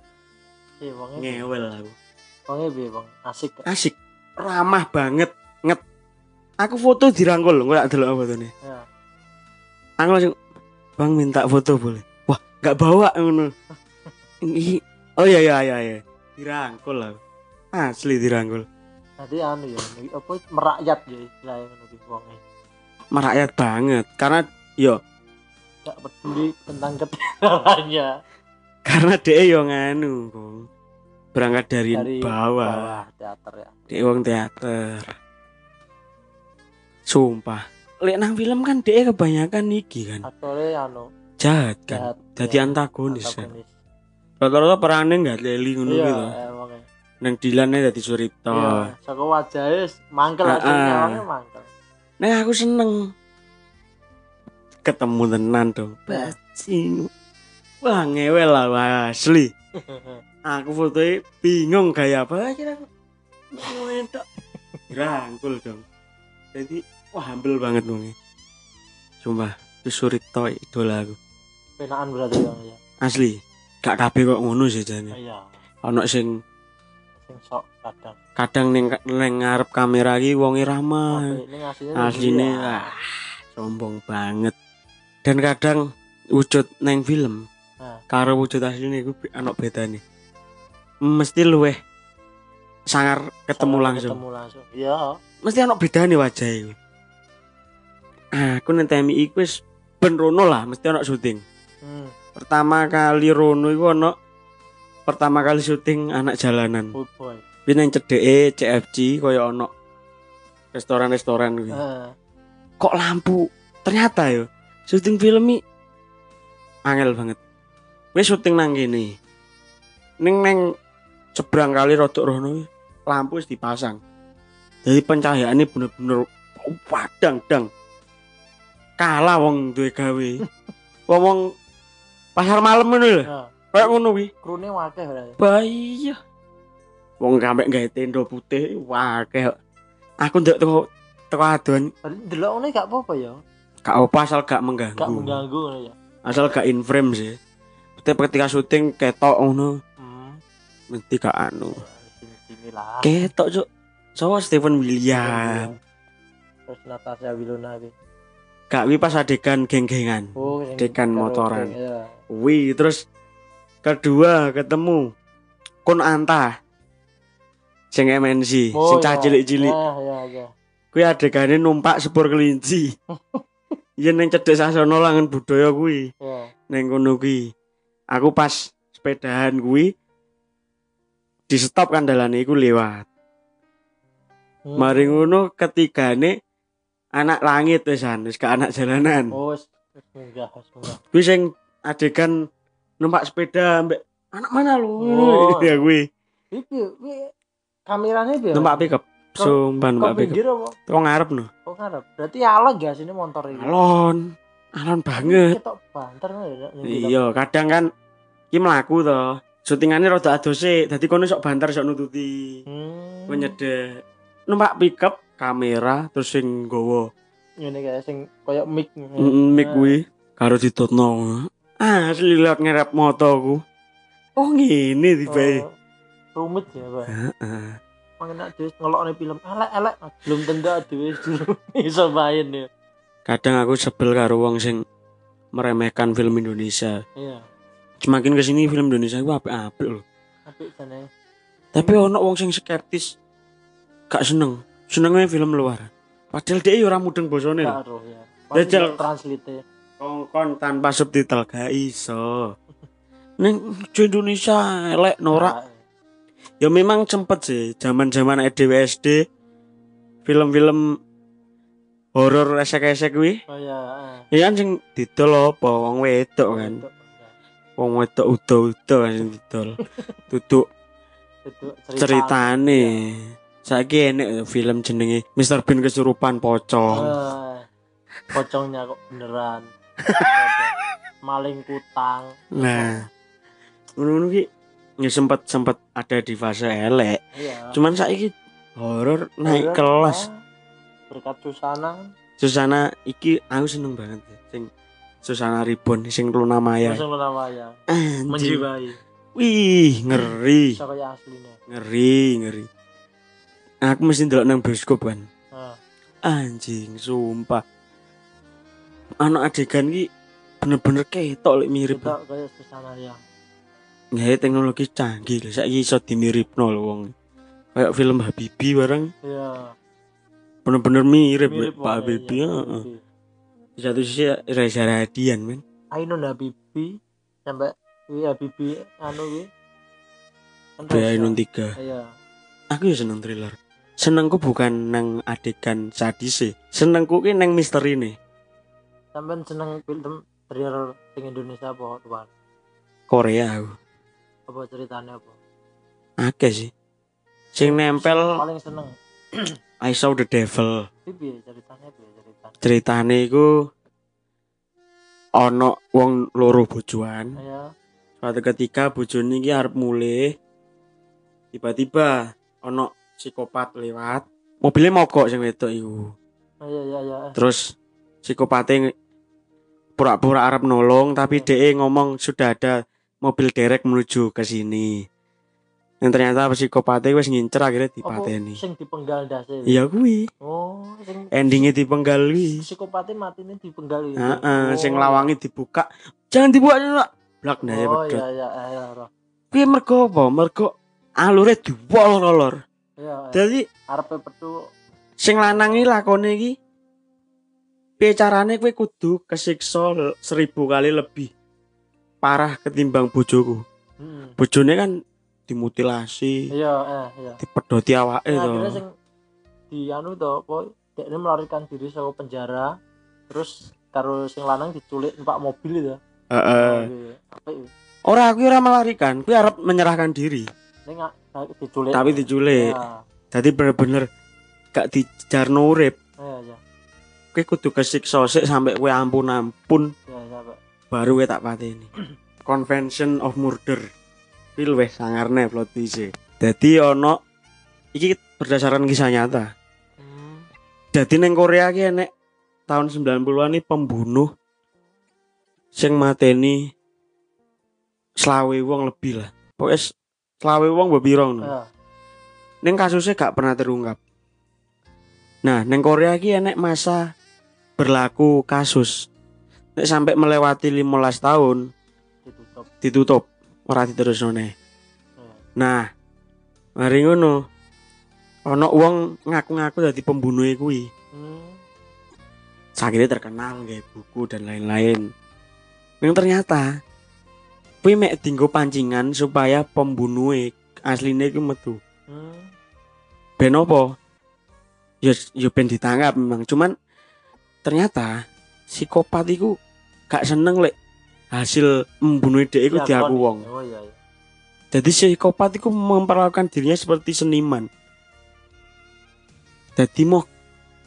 [0.79, 1.17] Iya, wongnya.
[1.19, 1.91] Ngewel aku.
[2.49, 3.07] Wongnya piye, Bang?
[3.21, 3.51] Asik.
[3.59, 3.65] gak?
[3.67, 3.95] Asik,
[4.39, 5.29] ramah banget,
[5.61, 5.81] nget.
[6.55, 8.49] Aku foto dirangkul, gue tak delok fotone.
[8.63, 8.79] Ya.
[9.99, 10.35] Aku langsung,
[10.95, 12.08] "Bang minta foto boleh?"
[12.59, 13.47] Nggak bawa ngono.
[15.19, 15.97] Oh iya iya iya iya.
[16.39, 17.15] Dirangkul lah.
[17.75, 18.63] Asli dirangkul.
[19.19, 19.79] Nanti anu ya,
[20.15, 22.35] apa merakyat ya istilahnya ngono ki wonge.
[23.11, 24.39] Merakyat banget karena
[24.79, 24.95] yo
[25.83, 28.07] Gak peduli tentang keterangannya
[28.89, 30.55] karena dia yo nganu, Bang.
[31.29, 33.05] Berangkat dari, dari bawah.
[33.13, 33.69] teater ya.
[33.85, 35.01] Dia wong teater.
[37.05, 37.69] Sumpah.
[38.01, 40.25] Lek nang film kan dia kebanyakan iki kan.
[40.25, 41.99] Aktornya anu Jahat kan.
[42.13, 42.15] jahat.
[42.35, 43.47] Jadi ya, antagonis kan.
[43.47, 43.67] antagonis.
[44.39, 46.23] Rata-rata perannya nggak leli ngono Iya, gitu.
[46.51, 46.79] emangnya.
[47.19, 48.51] Nang Dilane dadi Suripto.
[48.51, 50.97] Iya, saka wajahnya mangkel Ah, aslinya ah.
[51.03, 51.61] orangnya mangkel.
[52.19, 52.91] Nah aku seneng
[54.79, 55.91] ketemu tenan dong.
[56.07, 57.07] Bajing.
[57.79, 59.51] Wah ngewel lah wah, asli.
[60.39, 62.87] Aku fotonya bingung gaya apa kira aku.
[63.83, 64.25] Wedok.
[64.95, 65.83] Rangkul dong.
[66.55, 66.79] Jadi
[67.11, 68.07] wah humble banget dong.
[69.19, 69.51] Sumpah,
[69.83, 71.15] itu Suripto idola aku.
[71.79, 72.75] Penaan berarti ya.
[72.99, 73.39] Asli.
[73.79, 75.15] Gak kabeh kok ngono sih jane.
[75.15, 75.39] Iya,
[75.87, 76.43] Ono sing
[77.23, 78.15] sing sok kadang.
[78.35, 81.23] kadang ning ning ngarep kamera iki wonge ramah.
[81.23, 82.83] Apik, ini aslinya asline ah,
[83.53, 84.55] sombong banget
[85.21, 85.79] dan kadang
[86.27, 87.95] wujud neng film Nah.
[88.05, 90.03] karo wujud asline iku ana bedane
[90.99, 91.79] mesti luweh
[92.83, 94.63] sangar ketemu Sama langsung Ketemu langsung.
[94.73, 94.97] Iya.
[95.39, 96.71] mesti ana bedane wajah iku
[98.29, 99.63] aku nang TMI iku wis
[99.97, 101.39] ben rono lah mesti ana syuting
[101.79, 102.11] Hmm.
[102.35, 104.11] pertama kali rono iku ana
[105.07, 106.91] pertama kali syuting anak jalanan.
[106.93, 107.37] Good boy.
[107.69, 109.65] nang cedeke CFC kaya ana
[110.73, 111.71] restoran-restoran kuwi.
[111.73, 112.07] Eh,
[112.77, 113.49] kok lampu?
[113.81, 114.45] Ternyata yo
[114.85, 115.57] syuting film ini
[116.85, 117.37] angel banget.
[118.13, 119.17] Wis syuting nang kene.
[120.19, 120.75] Ning neng
[121.33, 122.67] seberang kali rodok rono
[123.07, 123.97] lampu wis dipasang.
[124.85, 126.27] Jadi pencahayaannya bener-bener
[126.85, 127.65] padang dang
[128.99, 130.29] kalah wong duwe gawe.
[131.09, 131.39] Wong wong
[132.39, 133.39] pasar malam ngono lho ya.
[133.69, 135.33] kayak ngono kuwi Krune wakeh berarti.
[135.35, 136.15] bahaya
[137.19, 138.79] wong sampe gawe tenda putih
[139.27, 139.59] kayak
[140.15, 140.87] aku ndak teko
[141.27, 141.83] teko adon
[142.25, 143.31] delok ngene gak apa-apa ya.
[143.79, 145.93] gak apa asal gak mengganggu Gak mengganggu ngono ya.
[146.21, 147.35] asal gak in frame sih
[147.99, 150.39] Tapi ketika syuting ketok ngono Hmm.
[150.89, 151.75] mesti gak anu
[152.99, 153.67] ketok cuk
[154.13, 155.75] so Stephen William
[156.63, 157.89] Terus Natasha Wilona iki.
[158.69, 161.67] Gak wi pas adegan geng-gengan Oh, karaoke, motoran.
[161.69, 161.97] Iya.
[162.29, 163.09] wi terus
[163.81, 165.13] kedua ketemu
[165.81, 166.61] Kun Anta
[167.89, 169.03] sing MNC Oh, sing iya.
[169.03, 170.45] cah cilik-cilik iya,
[170.89, 172.93] kuwi adegane numpak sepur kelinci
[174.01, 176.53] yen ning cedek sasono langen budaya kuwi Iya.
[176.69, 177.49] ning kono kuwi
[178.05, 179.97] aku pas sepedahan kuwi
[181.49, 183.09] di stop kan dalane iku lewat
[184.59, 184.75] Hmm.
[184.75, 186.43] mari ngono ketigane
[187.09, 189.33] anak langit wisan wis gak anak jalanan.
[189.33, 189.65] Oh, wis.
[190.13, 190.97] Munggah, wis munggah.
[191.11, 191.41] kuwi sing
[191.81, 192.47] adegan
[193.01, 195.57] numpak sepeda mbek anak mana lu Oh.
[195.65, 196.07] ya kuwi.
[196.53, 197.15] Iki iki
[197.85, 198.53] kamerane piye?
[198.53, 199.03] numpak pickup.
[199.33, 200.73] Sumpah numpak pickup.
[200.85, 202.03] kok ngarep no Kok ngarep?
[202.17, 203.61] Berarti alon gak sini motor ini?
[203.61, 204.17] alon.
[204.69, 205.57] Alon banget.
[205.57, 206.69] Ketok banter ya.
[206.85, 207.83] iya kadang kan
[208.53, 209.41] ki mlaku to.
[209.65, 210.89] Syutingane rada adose.
[210.89, 212.61] Dadi kono sok banter sok nututi.
[212.65, 213.25] Hmm.
[213.29, 214.01] Kowe nyedek
[214.49, 217.15] numpak pickup kamera terus sing nggawa.
[217.55, 218.91] Ngene kayak sing koyo mic.
[218.91, 220.03] mm, mic kuwi.
[220.35, 221.47] Karo ditutno.
[221.79, 223.63] Ah asli lihat ngerep motoku
[224.35, 225.63] oh ngene tibae.
[225.63, 225.71] Oh,
[226.43, 227.05] rumit ya, Pak.
[227.07, 227.67] Heeh.
[228.19, 229.37] Makanya dhewe ngelokne film.
[229.39, 229.95] Elek-elek
[230.27, 231.45] belum tentu dhewe dulu
[231.87, 232.67] iso main ya.
[233.23, 234.83] kadang aku sebel karo wong sing
[235.55, 237.07] meremehkan film Indonesia.
[237.15, 237.39] Iya.
[237.99, 240.03] semakin ke sini film Indonesia itu apik-apik loh
[240.49, 241.07] apik jane.
[241.69, 243.21] Tapi ono wong sing skeptis.
[244.09, 245.93] Gak seneng senengnya film luar.
[246.33, 247.69] Padahal dia orang mudeng bosone lho.
[247.69, 249.61] Gak roh ya translate
[250.01, 252.57] kongkon tanpa subtitle gak iso.
[253.37, 255.69] Neng Indonesia elek norak.
[256.59, 259.31] Ya memang sempet sih zaman-zaman EDWSD
[260.27, 260.99] film-film
[262.11, 263.43] horor esek-esek kuwi.
[263.47, 263.79] Oh ya
[264.27, 265.69] ya kan sing didol apa?
[265.69, 266.73] Wong wedok kan.
[267.79, 269.69] Wong wedok udo-udo kan sing didol.
[270.31, 270.67] Duduk
[271.95, 273.15] ceritane
[273.69, 277.05] saiki enek film jenenge Mr Bean kesurupan pocong.
[277.05, 277.57] Eh,
[278.33, 279.61] pocongnya kok beneran.
[281.21, 282.33] Maling kutang.
[282.49, 283.05] Nah
[283.93, 284.43] ngono-ngono ki
[285.03, 287.19] ya sempet sempet ada di fase elek.
[287.37, 287.69] Iya.
[287.75, 288.33] Cuman saiki
[288.79, 290.19] horor naik Horor, kelas.
[290.33, 290.39] ah,
[291.13, 291.91] berkat Susana.
[292.39, 294.37] Susana iki aku seneng banget ya.
[294.49, 294.63] sing
[295.19, 298.25] Susana Ribon sing Luna Maya langsung namanya anjing.
[298.31, 298.87] Menjiwai.
[299.37, 300.73] Wih ngeri.
[301.69, 302.78] Ngeri ngeri
[303.79, 305.75] aku mesti ndelok nang bioskop kan nah,
[306.23, 307.63] anjing sumpah.
[309.19, 310.11] Anak adegan ki
[310.59, 311.99] bener-bener ketok lek mirip.
[312.03, 313.15] Kita kayak Susana ya
[314.09, 315.49] nggak teknologi canggih lho.
[315.53, 317.01] Saiki iso dimiripno lho wong.
[317.77, 319.05] Kayak film Habibie bareng.
[319.21, 319.77] Iya.
[320.65, 322.83] Bener-bener mirip, mirip Pak Habibie ya, heeh.
[323.73, 325.61] di satu sisi Reza Radian men.
[325.93, 326.99] Ainun Habibi
[327.45, 327.71] sampai
[328.09, 329.43] wi Habibi anu wi
[330.89, 331.09] Be Reza.
[331.15, 332.01] Ainun 3 iya.
[332.69, 333.53] Aku ya seneng thriller
[333.99, 336.55] senengku bukan nang adegan sadise.
[336.71, 338.15] Senengku ki nang misteri nih
[339.19, 342.27] sampai seneng film thriller sing Indonesia apa tuan
[343.09, 343.73] Korea aku.
[344.47, 345.31] Apa ceritanya apa?
[346.29, 346.71] Akeh sih.
[347.51, 348.87] Sing nempel paling seneng.
[349.81, 350.87] I saw the devil.
[351.03, 353.65] Piye ceritanya piye ceritanya ceritane iku
[355.33, 357.27] ono wong loro bojoan.
[357.41, 357.73] Ya
[358.21, 360.37] suatu ketika bojone iki arep mulih.
[361.49, 364.23] Tiba-tiba ono psikopat lewat
[364.63, 366.15] mobilnya mogok sing wedok iku.
[366.59, 367.17] Iya iya iya.
[367.35, 367.75] Terus
[368.19, 368.91] psikopatnya
[369.95, 372.87] pura-pura arep nolong tapi DE ngomong sudah ada
[373.19, 375.03] mobil derek menuju ke sini.
[375.99, 378.55] Yang ternyata psikopatnya wis ngincer akhirnya apa dipateni.
[378.55, 380.31] sing dipenggal dasi iya kuwi.
[380.39, 382.63] Oh sing endingnya dipenggal kuwi.
[382.63, 384.99] psikopatnya mati ini dipenggal ini Heeh, sing Oh.
[384.99, 385.91] lawangi dibuka.
[386.31, 387.03] Jangan dibuka dulu
[387.39, 389.07] blak nah ya oh iya iya iya roh.
[389.47, 390.23] kuwi mergo apa?
[390.27, 390.67] Mergo
[391.15, 392.55] alure diwol lor
[392.99, 393.31] iya iya.
[393.31, 394.67] dadi arepe petu
[395.15, 396.51] sing lanang iki lakone iki
[397.95, 401.31] piye carane kowe kudu kesiksa seribu kali lebih
[402.19, 403.63] parah ketimbang bojoku?
[403.99, 404.31] Hmm.
[404.39, 404.91] bojone kan
[405.43, 407.33] dimutilasi iya eh iya.
[407.35, 408.47] dipedoti awake Nah, to.
[408.47, 408.85] akhirnya sing
[409.67, 412.79] di anu to apa dia melarikan diri saka penjara
[413.27, 415.95] terus karo sing lanang diculik numpak mobil itu.
[416.29, 416.77] Heeh.
[417.27, 417.67] Apa itu
[418.07, 420.47] ora aku ora melarikan kuwi arep menyerahkan diri.
[420.87, 421.91] Ini nggak diculik.
[421.93, 422.73] Tapi diculik.
[422.73, 423.05] Ya.
[423.29, 424.09] Dadi bener-bener
[424.69, 426.57] gak dijarno urip iya iya
[427.29, 430.57] kowe kudu kesiksa sik sampai kowe ampun ampun iya iya Pak.
[430.89, 431.87] baru kowe tak pateni.
[432.49, 433.77] Convention of Murder.
[434.57, 437.21] Kuwi luwih sangarne plot twist dadi ono
[437.93, 439.53] iki berdasarkan kisah nyata.
[439.99, 440.47] Hmm.
[440.95, 442.09] Jadi neng Korea ki enek
[442.65, 444.33] tahun 90-an nih pembunuh
[445.69, 446.73] sing mateni
[448.17, 449.29] selawe wong lebih lah.
[449.53, 449.79] Pokoknya
[450.39, 451.43] selawe wong bebiro no.
[451.43, 451.61] iya
[452.59, 453.95] Neng kasusnya gak pernah terungkap.
[455.47, 457.15] Nah, neng Korea ki enek masa
[457.79, 459.07] berlaku kasus.
[459.79, 460.83] Nek sampai melewati 15
[461.23, 461.57] tahun
[462.27, 463.23] ditutup ditutup
[463.63, 464.51] ora diterusno neh.
[465.55, 465.87] Nah,
[466.75, 467.47] mari ngono.
[468.43, 470.83] Ono wong ngaku-ngaku dadi pembunuhe kuwi.
[470.87, 471.47] hmm.
[472.79, 475.11] akhirnya terkenal kayak buku dan lain-lain.
[475.99, 476.79] Yang ternyata
[477.79, 480.51] kuwi mek dinggo pancingan supaya pembunuhe
[480.83, 481.73] asline iku metu.
[482.07, 482.35] hmm.
[483.39, 483.95] Ben apa?
[484.99, 486.75] Ya ya ben ditangkap memang, cuman
[487.63, 488.27] ternyata
[488.67, 489.55] psikopat iku
[490.11, 490.75] gak seneng lek
[491.31, 493.23] hasil membunuh iku Iya, diaku kon.
[493.23, 493.37] wong.
[493.47, 493.93] oh iya iya
[494.69, 497.71] Jadi psikopat iku memperlakukan dirinya seperti seniman.
[499.73, 500.27] Jadi mau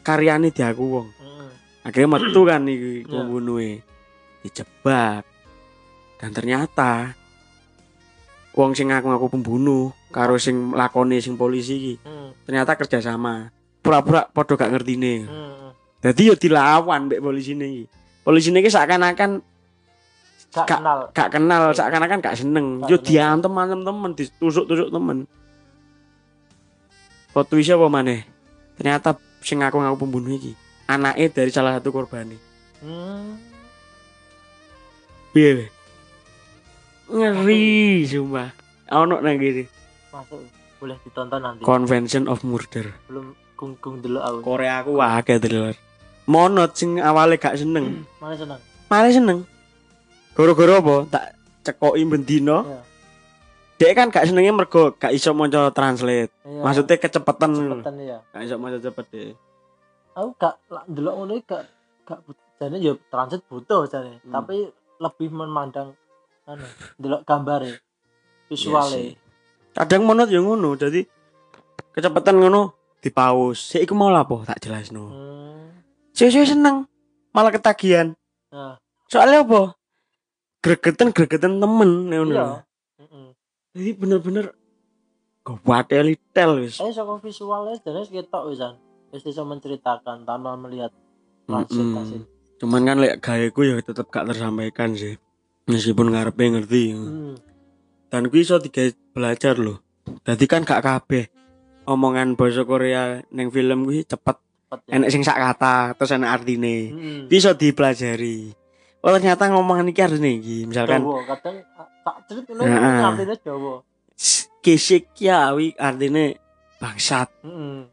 [0.05, 1.07] karyane diaku wong.
[1.09, 1.49] hmm.
[1.89, 3.09] akhirnya metu kan iki Iya.
[3.09, 3.81] pembunuhnya
[4.45, 5.25] dijebak
[6.23, 7.11] dan ternyata
[8.55, 12.47] wong sing ngaku ngaku pembunuh karo sing lakone sing polisi iki hmm.
[12.47, 13.51] ternyata kerjasama.
[13.83, 15.99] Pura-pura podo gak ngerti nih hmm.
[15.99, 17.83] jadi yo dilawan mbek polisi iki.
[18.23, 19.43] Polisi iki seakan-akan
[20.55, 20.99] gak kenal.
[21.11, 22.79] gak kenal seakan-akan gak seneng.
[22.87, 25.27] Yo teman-teman ditusuk-tusuk temen.
[27.35, 28.23] Plot twist apa maneh?
[28.79, 30.55] Ternyata sing ngaku ngaku pembunuh iki
[30.87, 32.35] anaknya dari salah satu korban
[32.83, 33.39] hmm.
[35.33, 35.72] Piye?
[37.13, 38.49] Ngeri sumpah.
[38.93, 39.63] Ono nang gini
[40.09, 40.41] masuk
[40.81, 41.61] boleh ditonton nanti.
[41.61, 42.89] Convention of Murder.
[43.05, 44.37] Belum gung dulu aku.
[44.41, 45.77] Korea aku akeh thriller.
[46.25, 48.03] Monot sing awalnya gak seneng.
[48.21, 48.59] Mana senang
[48.93, 49.39] malah seneng?
[50.37, 50.95] Gara-gara apa?
[51.09, 51.25] Tak
[51.65, 52.81] cekoki bendino ya
[53.73, 56.31] dia kan gak senengnya mergo gak iso maca translate.
[56.45, 56.61] Iya.
[56.61, 59.31] maksudnya kecepetan cepetan ya gak iso maca cepet deh
[60.13, 60.55] aku gak
[60.87, 61.67] delok ngono gak
[62.05, 62.19] gak
[62.61, 64.21] jane ya transit butuh jane.
[64.23, 64.31] Hmm.
[64.39, 64.71] tapi
[65.03, 65.97] lebih memandang
[66.43, 66.65] anu
[66.97, 67.79] delok gambare Iya
[68.51, 69.11] visuale sih.
[69.73, 71.07] kadang monot ya ngono jadi
[71.91, 75.65] kecepatan ngono di pause sik iku mau lapo tak jelasno hmm.
[76.13, 76.85] Sesuai seneng
[77.31, 78.13] malah ketagihan
[78.51, 78.77] nah
[79.09, 79.73] soalnya apa
[80.59, 82.47] gregetan gregetan temen ngono iya
[83.01, 83.27] Heeh.
[83.73, 84.45] jadi bener-bener
[85.43, 85.89] gawat
[86.31, 88.79] tel wis Eh saka visualnya jenis ketok wisan.
[89.11, 90.89] Wis iso menceritakan tanpa melihat
[91.45, 91.93] transit Mm-mm.
[91.93, 92.21] transit.
[92.57, 95.19] cuman kan lek gaweku ya tetep gak tersampaikan sih
[95.65, 97.35] meskipun ngarepe ngerti Hmm.
[98.07, 99.79] dan kuwi iso digawe belajar loh
[100.21, 101.31] jadi kan gak kabeh
[101.83, 104.91] omongan bahasa Korea neng film kuwi cepet Cepet ya.
[104.95, 107.21] enek sing sak kata terus enek artine Hmm.
[107.25, 108.51] bisa dipelajari
[108.99, 113.01] oh ternyata ngomongan iki artine iki misalkan Jawa kadang ah, tak cerit Heeh.
[113.01, 113.73] artinya Jawa.
[114.59, 116.39] kesik ya wi artine
[116.77, 117.87] bangsat Heeh.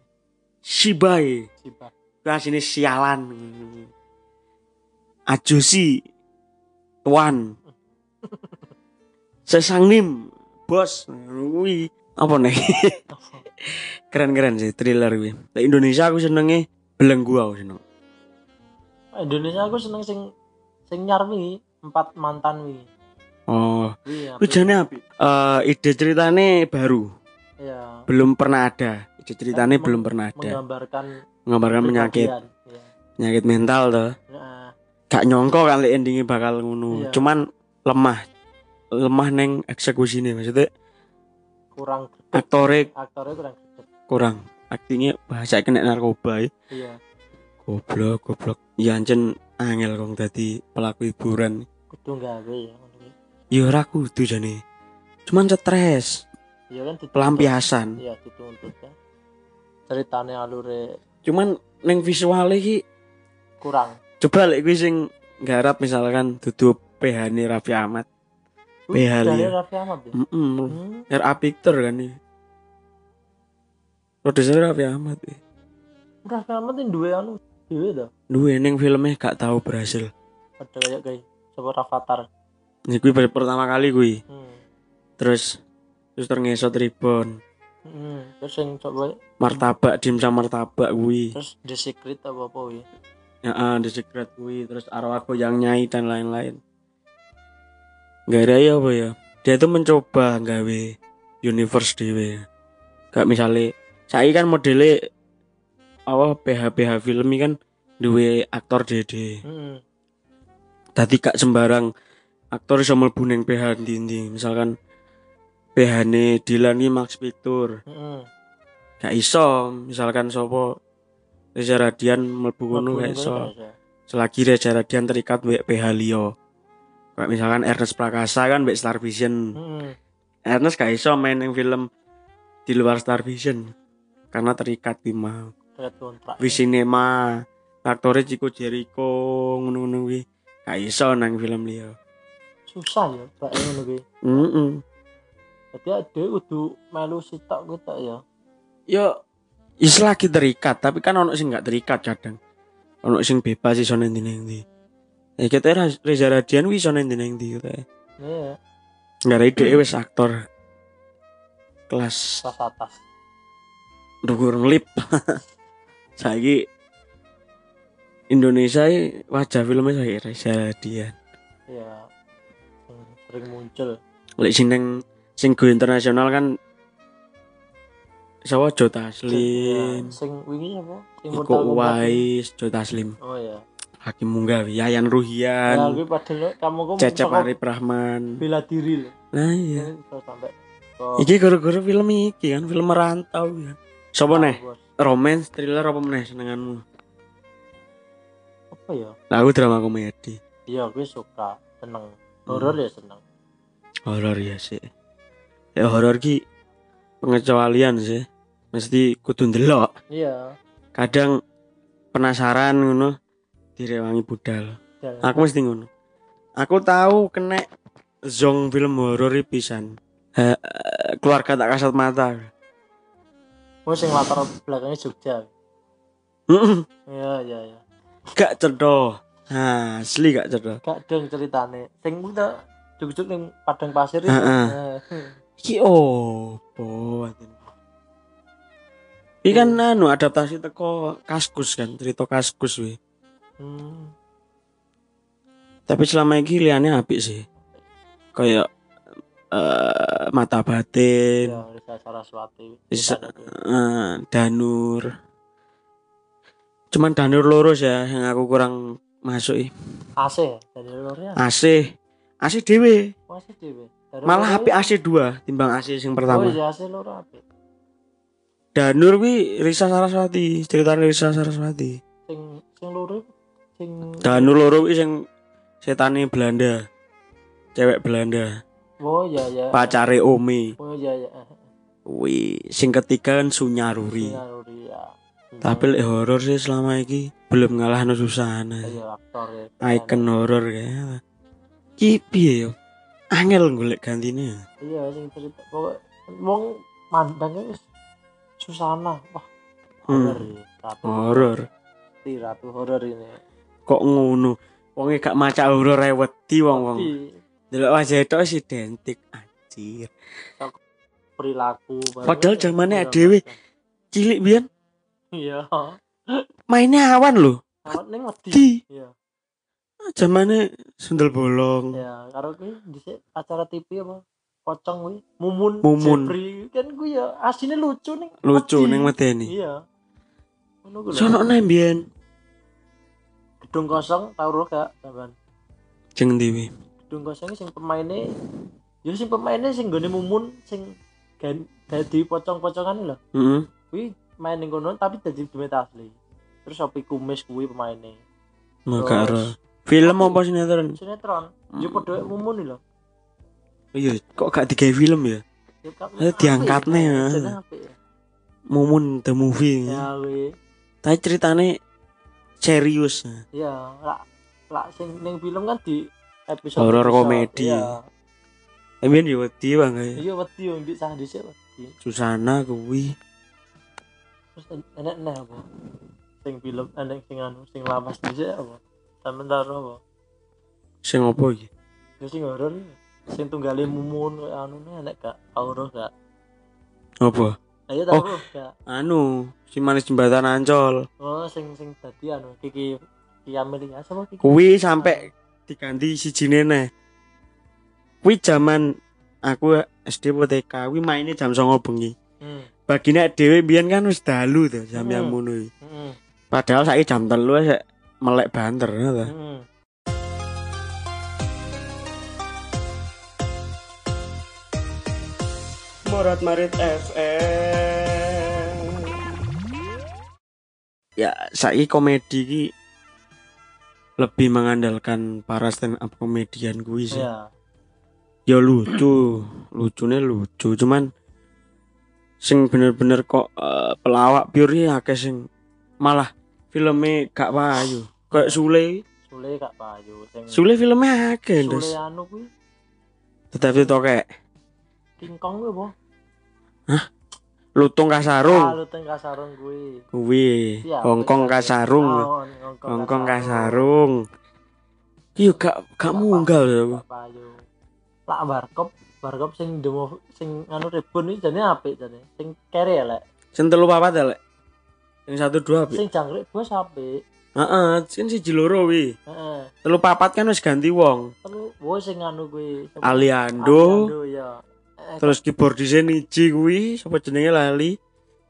[0.60, 1.46] shibai.
[2.20, 3.32] Kuwi asine sialan
[5.24, 6.02] ajusi
[7.00, 7.56] tuan
[9.44, 10.30] sesangnim
[10.64, 12.54] bos kuwi apa nih
[14.12, 17.80] keren-keren sih thriller kuwi Lek Indonesia aku senenge belenggu aku seneng
[19.20, 20.30] Indonesia aku seneng sing
[20.86, 21.22] sing nyar
[21.80, 22.86] empat mantan wingi.
[23.48, 24.36] oh Iya.
[24.36, 24.96] Itu jane api.
[25.00, 27.08] Eh, ide ceritane baru,
[27.56, 28.04] Iya.
[28.04, 29.08] belum pernah ada.
[29.20, 30.50] Ide ceritane Meng- belum pernah ada.
[30.60, 31.04] Menggambarkan
[31.46, 32.28] Menggambarkan penyakit.
[32.28, 32.80] Iya.
[33.16, 34.10] penyakit mental tuh.
[34.32, 34.72] Nah,
[35.10, 37.04] Gak nyongko kan lek endingnya bakal ngono.
[37.04, 37.10] Iya.
[37.10, 37.50] Cuman
[37.82, 38.18] lemah.
[38.90, 40.66] Lemah neng eksekusinya maksudnya
[41.70, 43.86] kurang aktore Aktornya kurang greget.
[44.06, 44.36] kurang.
[44.70, 46.50] Aktingnya bahasa kena narkoba ya.
[46.70, 46.92] Iya.
[47.62, 48.58] Goblok, goblok.
[48.74, 51.66] Ya ancen angel kong dadi pelaku hiburan.
[51.86, 53.10] Kudu gawe ya ngono kuwi.
[53.50, 54.62] Ya ora kudu jane.
[55.26, 56.26] Cuman stres,
[56.70, 57.14] Iya kan dituntut.
[57.14, 57.88] pelampiasan.
[57.98, 58.90] Iya dituntut ya.
[59.86, 62.82] Ceritane alure Cuman neng visualnya iki
[63.58, 63.94] kurang.
[64.18, 64.94] coba lek kuwi sing
[65.40, 68.06] garap misalkan dudu PH ne Raffi Ahmad.
[68.86, 69.48] PH Dari liya.
[69.56, 70.12] Raffi Ahmad ya.
[70.12, 70.28] Heeh.
[70.28, 71.00] Hmm.
[71.08, 72.12] RA Victor kan nih.
[74.20, 75.18] Produser Raffi Ahmad.
[75.24, 75.38] eh.
[76.28, 77.40] Raffi Ahmad ini dua anu
[77.72, 78.06] dhewe to.
[78.28, 80.12] Duwe ning filmnya gak tahu berhasil.
[80.60, 81.22] Ada kayak kayak
[81.56, 82.20] coba Rafathar.
[82.84, 84.14] Ini kuwi baru pertama kali kuwi.
[84.28, 84.52] Hmm.
[85.16, 85.56] Terus
[86.12, 87.40] terus ngesot ribon.
[87.80, 88.28] Hmm.
[88.44, 91.32] Terus yang coba Martabak dimsum martabak kuwi.
[91.32, 92.84] terus The Secret apa apa ya.
[93.40, 96.60] Heeh, The Secret kuwi, terus arwah yang nyai dan lain-lain.
[98.30, 99.10] Gara ya apa ya?
[99.42, 100.80] Dia tuh mencoba gawe
[101.42, 102.46] universe dhewe.
[103.10, 103.74] Gak misalnya
[104.06, 105.10] saya kan modelnya
[106.06, 107.52] apa PH PH film ini kan
[107.98, 109.42] duwe aktor dede.
[109.42, 109.82] Hmm.
[110.94, 111.90] Tadi gak sembarang
[112.54, 114.78] aktor iso mlebu ning PH ndi Misalkan
[115.74, 117.82] PH ne Dilan iki Max Victor.
[117.82, 118.22] Hmm.
[119.02, 120.78] Gak iso, misalkan sapa
[121.50, 123.50] Reza Radian mlebu ngono gak iso.
[124.06, 126.38] selagi Reza Radian terikat mbek PH Lio.
[127.20, 129.52] Kayak misalkan Ernest Prakasa kan mbek Star Vision.
[129.52, 129.92] Hmm.
[130.40, 131.92] Ernest gak iso main yang film
[132.64, 133.76] di luar Star Vision
[134.32, 135.52] karena terikat di mau.
[136.40, 137.36] Visinema,
[137.84, 139.04] aktornya Chico Jericho
[139.60, 140.24] ngono-ngono kuwi.
[140.64, 141.92] Gak iso nang film Lio.
[142.64, 144.00] Susah ya, Pak ngono kuwi.
[144.24, 144.70] Heeh.
[145.76, 148.16] Jadi ada kudu melu sitok kuwi tak ya.
[148.88, 149.28] Yo
[149.76, 152.40] is lagi terikat, tapi kan ono sing gak terikat kadang.
[153.04, 154.79] Ono sing bebas iso nang ndi nang ndi.
[155.38, 157.68] Ya kita Reza Radian nang ndi nang ndi gitu.
[158.20, 158.56] Iya,
[159.20, 160.48] Nggak ada ide wis aktor
[161.88, 162.92] kelas kelas atas.
[164.24, 164.84] dhuwur lip.
[166.20, 166.68] Saiki
[168.30, 171.14] Indonesia ini wajah filmnya saya Reza Radian.
[171.66, 171.90] Iya.
[172.86, 173.90] Sing sering muncul.
[174.36, 174.84] Lek sing neng
[175.34, 176.56] sing go internasional kan
[178.40, 180.96] Sawa Jo Taslim, Iya, Sing wingi apa?
[181.28, 181.76] Iko.
[181.76, 183.60] Uwais, Jo Taslim, Oh iya.
[184.00, 188.40] Hakim Munggawi, Yayan Ya, Ruhian, kuwi padahal kamu kok Cecep saka Arif Rahman.
[188.40, 189.12] bela diri loh.
[189.36, 189.92] Nah iya.
[190.24, 190.52] Sampai
[191.00, 193.76] Iki gara-gara film iki kan, film merantau kan.
[194.12, 194.56] Sopo neh?
[194.60, 194.76] Bos.
[195.00, 196.76] Romance, thriller apa meneh senenganmu?
[198.68, 199.10] Apa ya?
[199.32, 200.36] Nah, aku drama komedi.
[200.68, 202.12] Iya, gue suka, seneng.
[202.44, 203.20] Horor ya seneng.
[204.04, 204.80] Horor ya sih.
[205.72, 206.44] Ya horor ki
[207.24, 208.28] pengecualian sih.
[208.76, 210.12] Mesti kudu ndelok.
[210.12, 210.52] Iya.
[210.92, 211.40] Kadang
[212.12, 213.16] penasaran ngono
[213.80, 214.76] direwangi budal.
[215.00, 215.88] Dan Aku mesti ngono.
[216.52, 217.64] Aku tahu kena
[218.20, 219.96] zong film horor pisan.
[220.36, 220.56] Eh,
[221.24, 222.36] keluarga tak kasat mata.
[223.88, 225.48] Oh sing latar belakangnya Jogja.
[226.52, 226.84] Heeh.
[227.08, 227.78] Iya iya iya.
[228.36, 229.16] Gak cedho.
[229.50, 230.78] Nah, asli gak cedho.
[230.84, 231.88] Gak dong ceritane.
[232.04, 232.60] Sing kita
[233.00, 234.28] juk-juk ning padang pasir itu.
[234.28, 234.66] Heeh.
[234.68, 235.26] Eh,
[235.60, 236.88] Iki opo?
[239.40, 243.00] Iki kan anu adaptasi teko Kaskus kan, cerita Kaskus wi.
[243.60, 244.08] Hmm.
[245.84, 247.44] Tapi selama ini liane apik sih.
[248.32, 248.72] Kayak
[249.50, 252.68] eh mata batin, Ya, Risa Saraswati.
[252.86, 253.20] Risa-
[253.66, 255.02] eh, Danur.
[256.88, 258.74] Cuman Danur lurus ya yang aku kurang
[259.20, 259.66] masuk i.
[260.14, 261.30] AC ya dari lornya.
[261.34, 261.92] AC.
[262.38, 263.12] AC dhewe.
[263.52, 263.84] Dhewe.
[264.10, 266.46] Dari Malah HP AC 2 timbang AC yang Oh pertama.
[266.46, 267.42] iya AC loro apik.
[268.70, 271.98] Danur wi Risa Saraswati, ceritanya Risa Saraswati.
[272.24, 272.40] Sing
[272.72, 273.26] sing loro
[273.80, 275.24] sing Danur loro wi sing
[275.80, 276.84] setane Belanda.
[277.72, 278.60] Cewek Belanda,
[279.00, 279.64] Oh iya iya.
[279.72, 280.76] pacare Omi.
[280.76, 281.30] Oh iya iya.
[282.04, 284.28] Wi sing ketiga kan Sunyaruri.
[284.28, 285.02] Sinaruri ya.
[285.56, 288.84] Tapi lek horor sih selama ini belum ngalah no Susana.
[288.84, 289.64] iya aktor ya.
[289.96, 291.24] Icon horor kayak.
[291.96, 292.70] Ki piye yo?
[293.30, 294.60] Angel golek gantine.
[294.82, 295.96] Iya sing cerita pokok
[296.42, 296.76] wong
[297.08, 297.80] mandangnya wis
[298.58, 299.16] Susana.
[299.32, 299.46] Wah,
[300.04, 300.26] Hmm.
[300.26, 300.62] horor ya.
[300.82, 301.04] Ratu.
[301.06, 301.58] Horor.
[302.26, 303.26] Ratu horor ini.
[303.90, 304.54] Kok ngono?
[304.94, 306.98] Wonge gak maca horor ae wedi wong-wong.
[307.74, 310.06] Delok wajah tok identik anjir.
[311.34, 313.42] perilaku Padahal zamannya dhewe.
[314.14, 314.64] Cilik biyen
[315.34, 315.66] Iya.
[316.70, 317.52] mainnya awan lho.
[317.82, 318.50] Awak ning wedi.
[318.54, 319.10] Di Iya.
[320.14, 321.96] zamane sundel bolong.
[321.98, 324.22] Ya, karo kuwi dhisik acara TV apa?
[324.60, 326.20] Pocong kuwi, Mumun, Mumun.
[326.28, 326.68] Jeffrey.
[326.70, 328.30] kan kuwi ya asline lucu ning.
[328.44, 329.46] Lucu ning medeni.
[329.58, 329.82] Iya.
[330.84, 331.14] Ngono kuwi.
[331.16, 332.04] Sono nang biyen
[333.70, 335.30] Gedung kosong tau roh gak sampean?
[336.10, 336.74] jeng dewi.
[337.06, 338.26] Gedung kosong sing pemainnya
[339.06, 340.98] ya sing pemainnya sing gone Mumun sing
[341.38, 343.16] gan dadi pocong-pocongan lho.
[343.30, 343.60] Heeh.
[343.94, 344.02] Kuwi
[344.36, 346.10] main ning kono tapi dadi demit asli.
[346.66, 348.18] Terus Sopi Kumis kuwi pemainnya.
[348.82, 349.54] Maka Terus-
[349.86, 350.90] Film apa sinetron?
[350.98, 351.54] Sinetron.
[351.78, 352.76] Yo padha Mumun lho.
[353.94, 355.40] Iya, kok gak digawe film ya?
[355.86, 357.26] Ya, Kak, diangkatnya, ya.
[358.66, 359.86] Mumun the movie.
[359.86, 360.58] Ya kuwi.
[361.00, 361.66] Tapi ceritane
[362.60, 363.24] serius.
[363.50, 363.72] Ya,
[364.04, 364.22] lak
[364.70, 366.06] lak sing ning film kan di
[366.46, 367.72] episode Horor komedi.
[367.72, 368.04] Iya.
[369.00, 370.12] Emien yo wedi bang kae.
[370.20, 371.88] Iya wedi yo ndik sah dhisik wedi.
[372.04, 373.16] Susana kuwi.
[374.54, 375.58] Terus en- enek neh apa?
[376.44, 378.76] Sing film enek sing anu sing lawas dhisik apa?
[379.24, 379.94] Sampeyan tau apa?
[381.00, 381.68] Sing apa iki?
[382.20, 382.76] Ya sing horor
[383.32, 386.12] sing tunggale mumun anu enek gak auro gak?
[387.20, 387.56] Apa?
[387.90, 388.24] Ayo tau Oh.
[388.24, 388.70] roh gak?
[388.86, 389.22] Anu,
[389.66, 391.10] si manis jembatan Ancol.
[391.18, 392.94] Oh sing sing dadi anu Kiki
[393.42, 394.38] Kiki Amelia sapa Kiki?
[394.38, 395.34] Kuwi sampai
[395.66, 396.86] diganti sijine neh.
[398.22, 398.94] Kuwi zaman
[399.40, 402.10] aku SD apa TK, kuwi maine jam 09.00 bengi.
[402.38, 402.62] Hmm.
[402.86, 405.12] Bagine dhewe biyen kan wis dalu to jam Hmm.
[405.12, 405.66] yang ngono.
[405.82, 406.12] Hmm.
[406.46, 407.68] Padahal saiki jam 3 wis
[408.18, 409.24] melek banter ngono.
[409.26, 409.58] Hmm.
[416.20, 418.76] Morat Marit FM.
[421.16, 422.64] Ya, saiki komedi iki
[424.20, 427.24] lebih mengandalkan para stand up komedian kuwi sih.
[427.24, 427.48] Ya.
[428.44, 431.16] Ya lucu, lucune lucu, cuman
[432.36, 435.48] sing bener-bener kok eh, pelawak pure iki akeh sing
[435.96, 436.36] malah
[436.68, 438.04] filmnya gak payu.
[438.28, 442.44] Kayak Sule, Sule gak payu sing Sule filmnya akeh, Sule anu kuwi
[443.56, 444.28] Tetapi to kayak
[445.16, 445.96] King Kong kuwi
[446.90, 447.20] apa?
[447.70, 448.66] Lutung Ah, Kasarung.
[448.82, 450.02] Luteng Kasarung kuwi.
[450.10, 452.08] Kuwi, Iya, Hongkong Kasarung.
[452.10, 452.42] Oh,
[452.82, 454.26] Hongkong Kasarung.
[455.38, 456.12] Iya gak gak.
[456.12, 457.46] Gak payu.
[458.26, 458.90] Lak warkop,
[459.22, 462.26] warkop sing demo sing anu rebon iki jane apik jane.
[462.34, 463.22] Sing kere ya lek.
[463.54, 464.40] Sing telu papat ya, Lek.
[465.26, 465.98] Sing satu dua apik.
[465.98, 467.22] Sing jangkrik bos apik.
[467.50, 469.14] Heeh, sing siji loro wi.
[469.14, 469.60] Heeh.
[469.82, 471.34] Telu papat kan wis ganti wong.
[471.42, 472.90] Terus wo sing anu kuwi.
[472.98, 474.58] Aliando, Aliando ya.
[475.18, 477.90] Terus keyboardise Niji kuwi, sapa jenenge lali.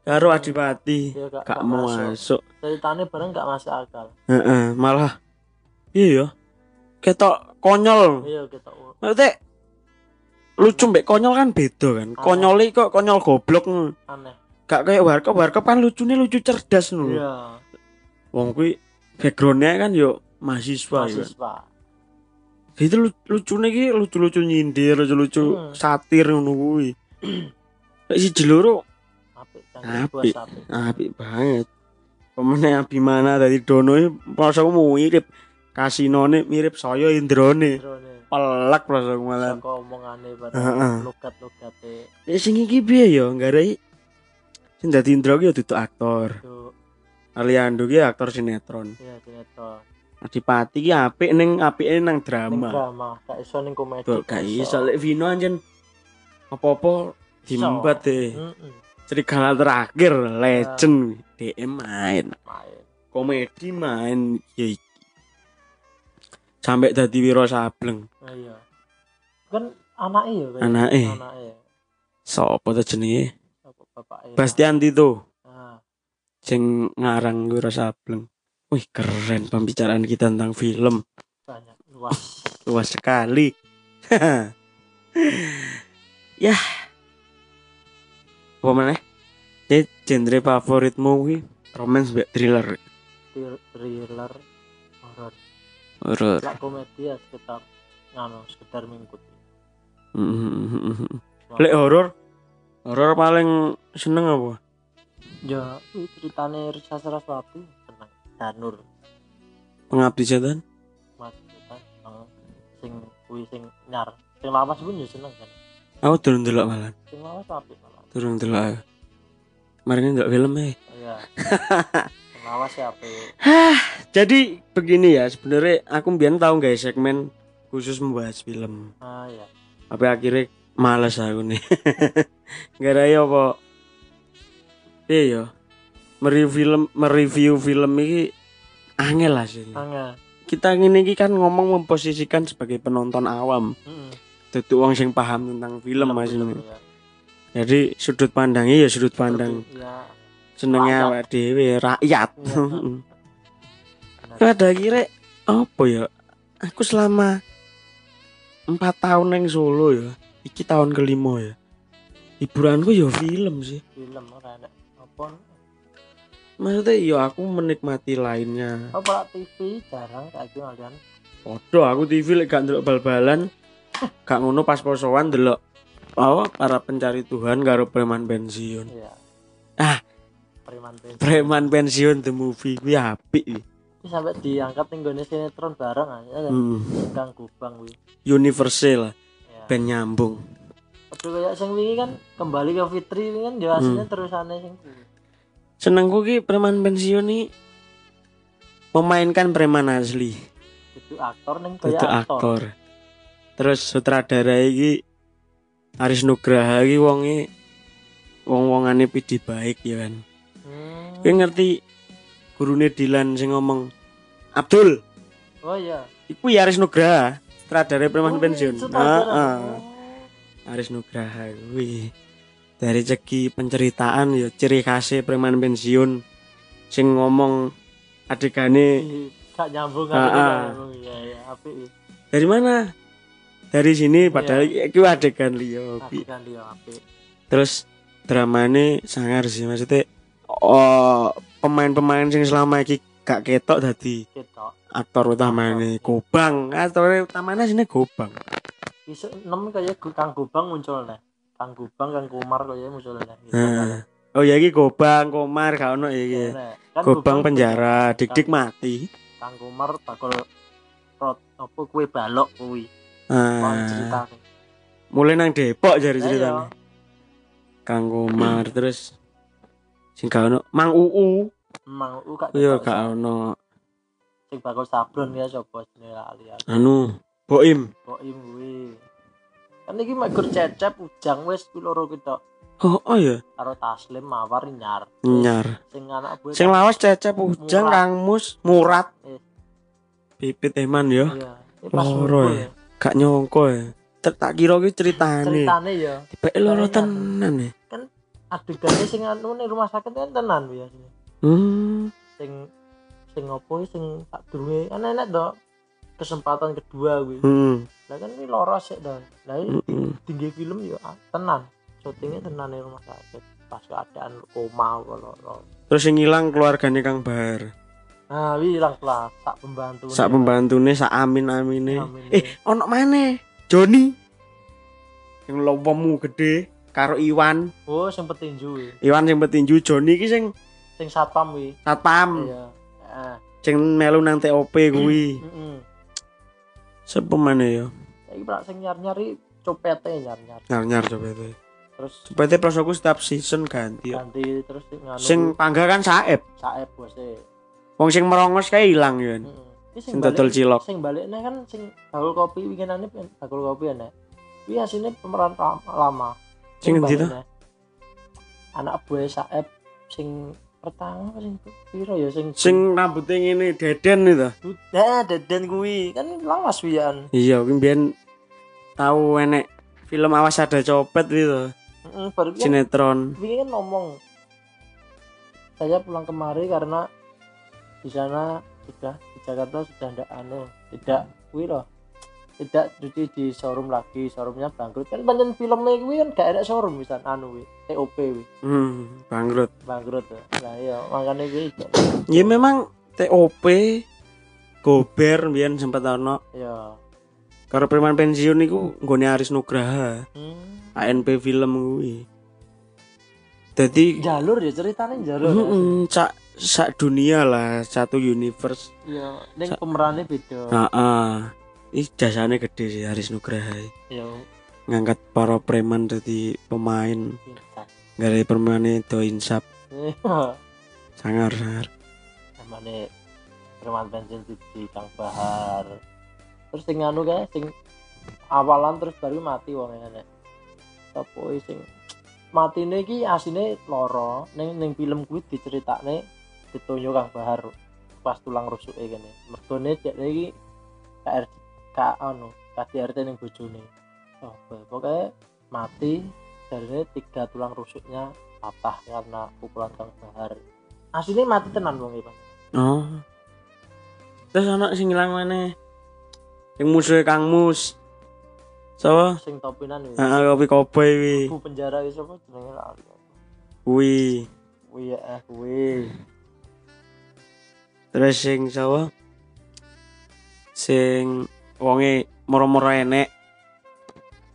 [0.01, 1.13] Karo Adipati.
[1.13, 2.41] ya gak, Gak mau masuk.
[2.57, 4.09] Ceritane bareng gak masuk akal.
[4.25, 5.21] Heeh, malah
[5.93, 6.25] iya ya.
[7.01, 8.25] Ketok konyol.
[8.25, 8.69] Iya kita
[9.01, 9.29] Maksudnya
[10.57, 12.09] lucu mbek konyol kan beda kan.
[12.17, 13.65] Konyol iki kok konyol goblok.
[14.09, 14.35] aneh.
[14.65, 17.13] Gak kayak warkop, warkop kan lucunya lucu cerdas ngono.
[17.13, 17.33] Iya.
[18.33, 18.81] Wong kuwi
[19.21, 21.25] backgroundnya kan yo mahasiswa ya.
[22.81, 25.71] Itu lu- lucune iki lucu-lucu nyindir, lucu-lucu Hmm.
[25.71, 26.89] satir ngono kuwi.
[28.09, 30.35] Apik jangkrik bos Apik.
[30.35, 30.63] apik.
[30.67, 31.67] apik banget.
[32.31, 35.25] Pemene Abimana dari Dono iki rasaku mirip.
[35.71, 37.77] Kasinone mirip saya Indrane.
[37.77, 38.09] Drone.
[38.27, 39.59] pelak plus aku malah.
[39.59, 40.93] saka omongane pada Heeh.
[41.03, 43.75] logat-logate Ya sing iki piye ya nggarai
[44.79, 46.39] sing dadi Indra ki ya duduk aktor.
[47.35, 48.95] Aliando ki aktor sinetron.
[48.95, 49.83] ya sinetron
[50.21, 52.69] Adipati ki apik ning apike nang ning drama.
[52.69, 55.57] drama gak iso ning komedi Tuh gak iso lek Vino anjen
[56.53, 58.29] apa-apa dimbat deh.
[58.37, 58.73] Heeh,
[59.09, 62.31] Serigala terakhir legend DM main.
[62.31, 62.79] main
[63.11, 64.89] Komedi main ya iki.
[66.63, 68.07] Sampai dadi Wiro Sableng.
[68.23, 68.55] Nah, iya
[69.51, 69.67] kan
[69.99, 71.03] anake ya kayak Anake.
[71.11, 71.49] anake
[72.23, 73.35] Sopo ta jenenge?
[73.67, 75.27] apa bapake Bastian Tito.
[75.43, 75.75] nah,
[76.39, 78.30] sing ngarang Wiro Sableng.
[78.71, 81.03] Wih keren pembicaraan kita tentang film
[81.43, 83.51] banyak luas luas sekali.
[86.39, 86.55] ya.
[88.61, 88.95] Apa mana?
[89.67, 91.37] Ini genre favoritmu kuwi
[91.73, 92.67] romance mbek thriller.
[93.31, 94.31] Thril- thriller
[95.01, 95.33] horor
[96.01, 96.39] Horor.
[96.41, 97.61] lah komedi ya sekitar
[98.11, 99.27] ngano sekitar mengikuti
[100.11, 101.07] Mhm.
[101.55, 102.11] Lek horor,
[102.83, 103.49] horor paling
[103.93, 104.59] seneng apa?
[105.41, 107.63] ya kuwi ceritane Risa Saraswati
[108.41, 108.81] Danur
[109.85, 110.65] Pengabdi setan?
[111.15, 111.35] mas
[111.69, 112.25] kan eh,
[112.81, 112.91] sing
[113.27, 114.09] kuwi sing nyar
[114.41, 115.49] sing lawas pun ya seneng kan
[116.01, 116.89] Aku durung delok malah.
[117.05, 118.57] sing lawas apik malah Durung delok.
[118.57, 118.79] aku.
[119.81, 120.73] Mari ndelok film e.
[120.97, 121.15] iya
[122.33, 123.37] sing lawas ya apik
[124.09, 124.39] Jadi
[124.73, 127.29] begini ya, sebenarnya aku biar tahu guys segmen
[127.69, 128.97] khusus membahas film.
[128.97, 129.45] ah ya
[129.87, 131.61] Tapi akhirnya males aku nih.
[132.81, 133.55] Gara ya apa?
[135.05, 135.43] Iya ya.
[136.21, 138.29] Mereview film, mereview film ini
[139.01, 139.65] angel lah sih.
[139.73, 140.13] angel
[140.45, 144.11] Kita ini iki kan ngomong memposisikan sebagai penonton awam, heeh
[144.51, 146.59] tutu wong sing paham tentang film mas ini.
[146.59, 146.77] ya.
[147.63, 150.03] Jadi sudut pandangnya ya sudut pandang ya
[150.59, 152.29] senengnya awak dhewe rakyat.
[152.37, 153.01] Bener.
[154.37, 155.09] Pada akhirnya
[155.49, 156.05] apa ya?
[156.61, 157.41] Aku selama
[158.69, 160.13] empat tahun neng Solo ya.
[160.45, 161.53] Iki tahun kelima ya.
[162.37, 163.81] Hiburanku ya film sih.
[163.97, 164.57] film ora
[165.01, 165.25] apa
[166.61, 168.93] Maksudnya ya aku menikmati lainnya.
[168.93, 170.93] apa lah TV jarang kayak gitu ngalian
[171.41, 173.49] Podo aku TV lek gak ndelok bal-balan.
[174.27, 175.57] Gak ngono pas posoan ndelok
[176.11, 178.87] apa para pencari Tuhan karo preman pensiun.
[178.87, 179.09] iya
[179.75, 179.97] Ah.
[180.61, 183.45] preman pensiun Preman pensiun the movie kuwi apik.
[183.47, 183.61] Ini
[184.03, 186.77] sampai diangkat ning gone sinetron bareng aja Hmm.
[187.11, 187.93] Kang Gubang kuwi
[188.23, 189.13] Universal lah,
[189.47, 190.37] ya ben nyambung.
[191.09, 193.61] Padha kayak sing wingi kan kembali ke Fitri kan Hmm.
[193.61, 195.01] ya aslinya terusane sing kuwi
[195.81, 197.49] Senengku ki preman pensiun nih
[198.93, 200.37] memainkan preman asli.
[200.91, 202.61] itu aktor ning itu kaya aktor, aktor.
[203.57, 205.01] Terus sutradara iki
[205.97, 207.49] Aris Nugraha iki wonge
[208.45, 210.21] wong-wongane pidi baik ya kan.
[210.61, 211.17] Hmm.
[211.23, 211.81] Kowe ngerti
[212.59, 213.89] gurune Dilan sing ngomong
[214.53, 214.99] Abdul,
[215.63, 218.75] oh iya iku ya Aris Nugraha, sutradara preman Oh, pensiun.
[218.77, 219.17] sutradara.
[219.17, 219.55] Heeh.
[219.65, 220.71] Oh.
[220.75, 222.11] Aris Nugraha kuwi.
[222.81, 226.25] Dari segi penceritaan ya ciri khasnya preman pensiun.
[226.89, 227.69] Sing ngomong
[228.25, 228.87] adegane
[229.53, 230.89] gak nyambung nyambung.
[231.05, 231.39] Ya ya
[232.31, 232.95] dari mana?
[233.71, 235.99] Dari sini padahal itu adegan liya.
[236.07, 236.23] Ki.
[236.23, 236.99] adegan dia apik
[237.51, 237.83] terus
[238.23, 240.07] dramanya sangar sih maksudnya
[240.47, 244.71] oh pemain-pemain sing selama iki gak ketok dadi ketok.
[244.91, 246.71] aktor utamanya Gobang.
[246.71, 248.31] Aktor utamanya sini Gobang.
[249.07, 251.19] Iso nem kaya Kang Gubang muncul nih
[251.61, 254.01] Kang Gubang Kang Kumar kaya muncul nih gitu, Nah.
[254.33, 259.05] oh ya iki Gobang Komar gak ono ya iki Nah, kan Gobang penjara dik-dik mati.
[259.37, 260.33] Kang Kumar bakal
[261.21, 262.89] rot apa kue balok kuwi.
[263.29, 264.25] Ah.
[265.13, 266.65] Mulai nang Depok jari Lah, ceritanya iya.
[267.85, 269.13] Kang Komar terus
[270.17, 271.45] sing gak ono Mang Uu.
[271.85, 273.53] Emang u gak iya gak ono.
[274.49, 277.13] Sing bakal sablon ya sapa jenenge lali anu
[277.45, 277.93] Boim.
[278.01, 278.97] Boim kuwi
[279.91, 282.39] kan iki mek gur cecep ujang wis kuwi loro ketok
[282.81, 287.91] oh, oh ya karo Taslim Mawar nyar nyar sing anak gue Sing lawas Cecep Ujang.
[287.91, 289.11] Kang Mus Murat.
[289.21, 289.35] Eh.
[290.33, 291.27] Pipit Eman ya.
[291.29, 291.51] iya
[291.83, 292.71] ini pas Loro ya.
[292.97, 293.85] Gak nyongko ya.
[294.21, 295.43] Tak tak kira ki ceritane.
[295.43, 297.11] ceritane ya Tiba loro Ceritanya.
[297.41, 297.71] tenan ya.
[298.47, 301.09] adegannya sing anu ning rumah sakit kan tenan biasanya
[301.41, 302.11] Hmm.
[302.35, 302.67] sing
[303.31, 305.45] sing opo sing tak durunge kan enak to
[306.15, 307.87] kesempatan kedua kuwi Hmm.
[308.11, 309.15] Lah kan ini loro sik to
[309.47, 309.55] lah
[310.27, 311.63] tinggi film ya ah, tenan
[312.03, 313.39] syutingnya tenan ning rumah sakit
[313.71, 317.71] pas keadaan koma loro Terus yang hilang keluarganya Kang Bahar.
[318.27, 321.99] nah wi hilang kelas tak pembantu Sak pembantune sak amin amine.
[321.99, 322.27] Amine.
[322.31, 323.35] Eh, ono mana?
[323.67, 324.11] Joni.
[325.47, 326.53] Yang lompemu gede
[326.91, 327.71] karo Iwan.
[327.87, 328.99] oh sing petinju.
[328.99, 330.43] Iwan sing petinju Joni ki sing
[330.95, 332.43] sing satpam wi satpam.
[332.43, 332.63] iya
[333.07, 335.39] ah Sing melu nang TOP kuwi.
[335.39, 335.75] heeh
[337.03, 337.85] Sapa maneh ya?
[338.31, 340.59] Saiki prak sing nyar-nyari copete nyar-nyar.
[340.65, 341.51] Nyar nyar coba itu
[341.91, 347.37] terus seperti prosoku setiap season ganti ganti terus nganu sing panggah kan saeb saeb bose
[347.99, 350.81] wong sing merongos kayak hilang ya heeh Iki sing dodol cilok.
[350.81, 354.07] sing baliknya kan sing bakul kopi winginane pen- bakul kopi ya
[354.61, 355.53] Kuwi asine pemeran
[355.85, 356.33] lama.
[356.79, 357.17] Sing endi
[358.71, 359.67] anak buah saeb
[360.07, 361.59] sing pertama sing
[361.91, 364.49] piro ya sing sing rambutnya ini deden itu.
[364.95, 366.15] Nah, deden kuwi.
[366.15, 367.27] Kan lawas wian.
[367.29, 368.01] iya kuwi mbiyen
[368.95, 369.67] tahu enek
[370.11, 371.71] film awas ada copet gitu.
[372.01, 373.37] Heeh, baru sinetron.
[373.37, 374.05] Wingi kan ngomong.
[375.77, 377.09] Saya pulang kemari karena
[378.01, 381.85] di sana sudah di Jakarta sudah tidak anu tidak kuwi loh
[382.57, 385.09] tidak cuci di showroom lagi showroomnya bangkrut.
[385.09, 388.43] Kan banyak filmnya kuwi kan gak ada showroom misal anu kuwi TOP kuwi.
[388.61, 389.71] Hmm, bangkrut.
[389.85, 390.25] Bangkrut
[390.61, 391.65] lah iya makanya kuwi
[392.29, 393.65] ya memang TOP
[394.85, 396.41] gober mbiyen sempat ono.
[396.53, 396.97] Ya
[397.71, 400.27] karo preman pensiun niku nggone Aris Nugraha.
[400.35, 400.91] Hmm.
[400.91, 402.27] ANP film kuwi.
[403.71, 405.55] Jadi jalur ya ceritanya jalur ya.
[405.55, 408.91] heeh, sak sak dunia lah satu universe.
[409.07, 410.67] Ya ning pemerannya beda.
[410.67, 411.31] Heeh.
[411.91, 413.75] Ih jasane gede sih Aris Nugraha
[414.11, 414.27] ya
[414.91, 417.39] ngangkat para preman jadi pemain.
[417.39, 417.87] Pintar
[418.19, 419.63] dari permane do insap.
[419.91, 420.59] Iya.
[421.15, 421.87] sangar sangar.
[423.81, 426.10] Preman bensin di Kang Bahar
[426.71, 427.67] terus sing anu kae sing
[428.47, 430.23] awalan terus baru mati wong ngene.
[431.11, 431.77] Apa sing
[432.55, 436.23] matine iki asine loro ning ning film kuwi diceritakne
[436.71, 437.61] ditonyo Kang Bahar
[438.23, 439.31] pas tulang rusuke kene.
[439.51, 440.55] Mergone dek iki
[441.27, 441.45] KR
[441.95, 443.83] ka anu KDRT ning bojone.
[444.41, 444.55] Oh
[444.89, 445.35] pokoknya
[445.71, 446.23] mati
[446.71, 448.31] dari tiga tulang rusuknya
[448.63, 450.55] patah karena pukulan Kang Bahar.
[451.11, 452.37] Aslinya mati tenan wong iki Bang.
[452.79, 453.03] oh.
[454.51, 455.71] Terus anak sing ilang mana
[456.77, 457.95] yang musuhnya Kang Mus
[458.95, 460.13] so sing topinan wis.
[460.15, 463.03] Heeh, kopi kopi wi Bu penjara wis apa jenenge lali.
[463.83, 464.45] wi
[464.91, 466.11] Kuwi ya eh kuwi.
[468.11, 469.07] terus sing sawo
[470.75, 471.47] sing
[471.77, 473.31] wonge moro-moro enek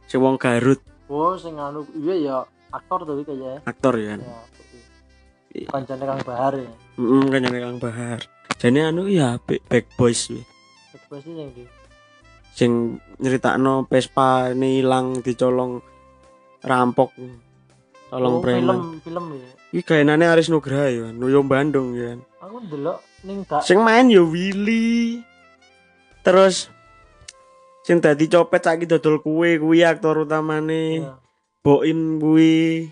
[0.04, 2.36] sing wong Garut Oh sing anu iya ya
[2.68, 3.62] aktor tuh kayaknya.
[3.64, 4.38] aktor ya Ya.
[4.52, 5.64] kuwi.
[5.66, 6.68] Kancane Kang Bahar ya.
[6.94, 8.18] heeh kan yang Kang Bahar
[8.56, 10.44] jadi anu ya Big, Big Boys wi
[10.92, 11.64] Coba sih yang di
[12.56, 15.84] sing nyeritakno Vespa ini hilang dicolong
[16.64, 17.12] rampok
[18.08, 19.48] tolong Oh, film film ya.
[19.72, 24.22] iki gaenane Aris Nugraha ya Nuyo Bandung ya Aku ndelok ning gak sing main ya
[24.24, 25.20] Willy
[26.22, 26.70] terus
[27.82, 31.14] sing dadi copet saiki dodol kue kuwi aktor utamane ya.
[31.60, 32.88] Boim kuwi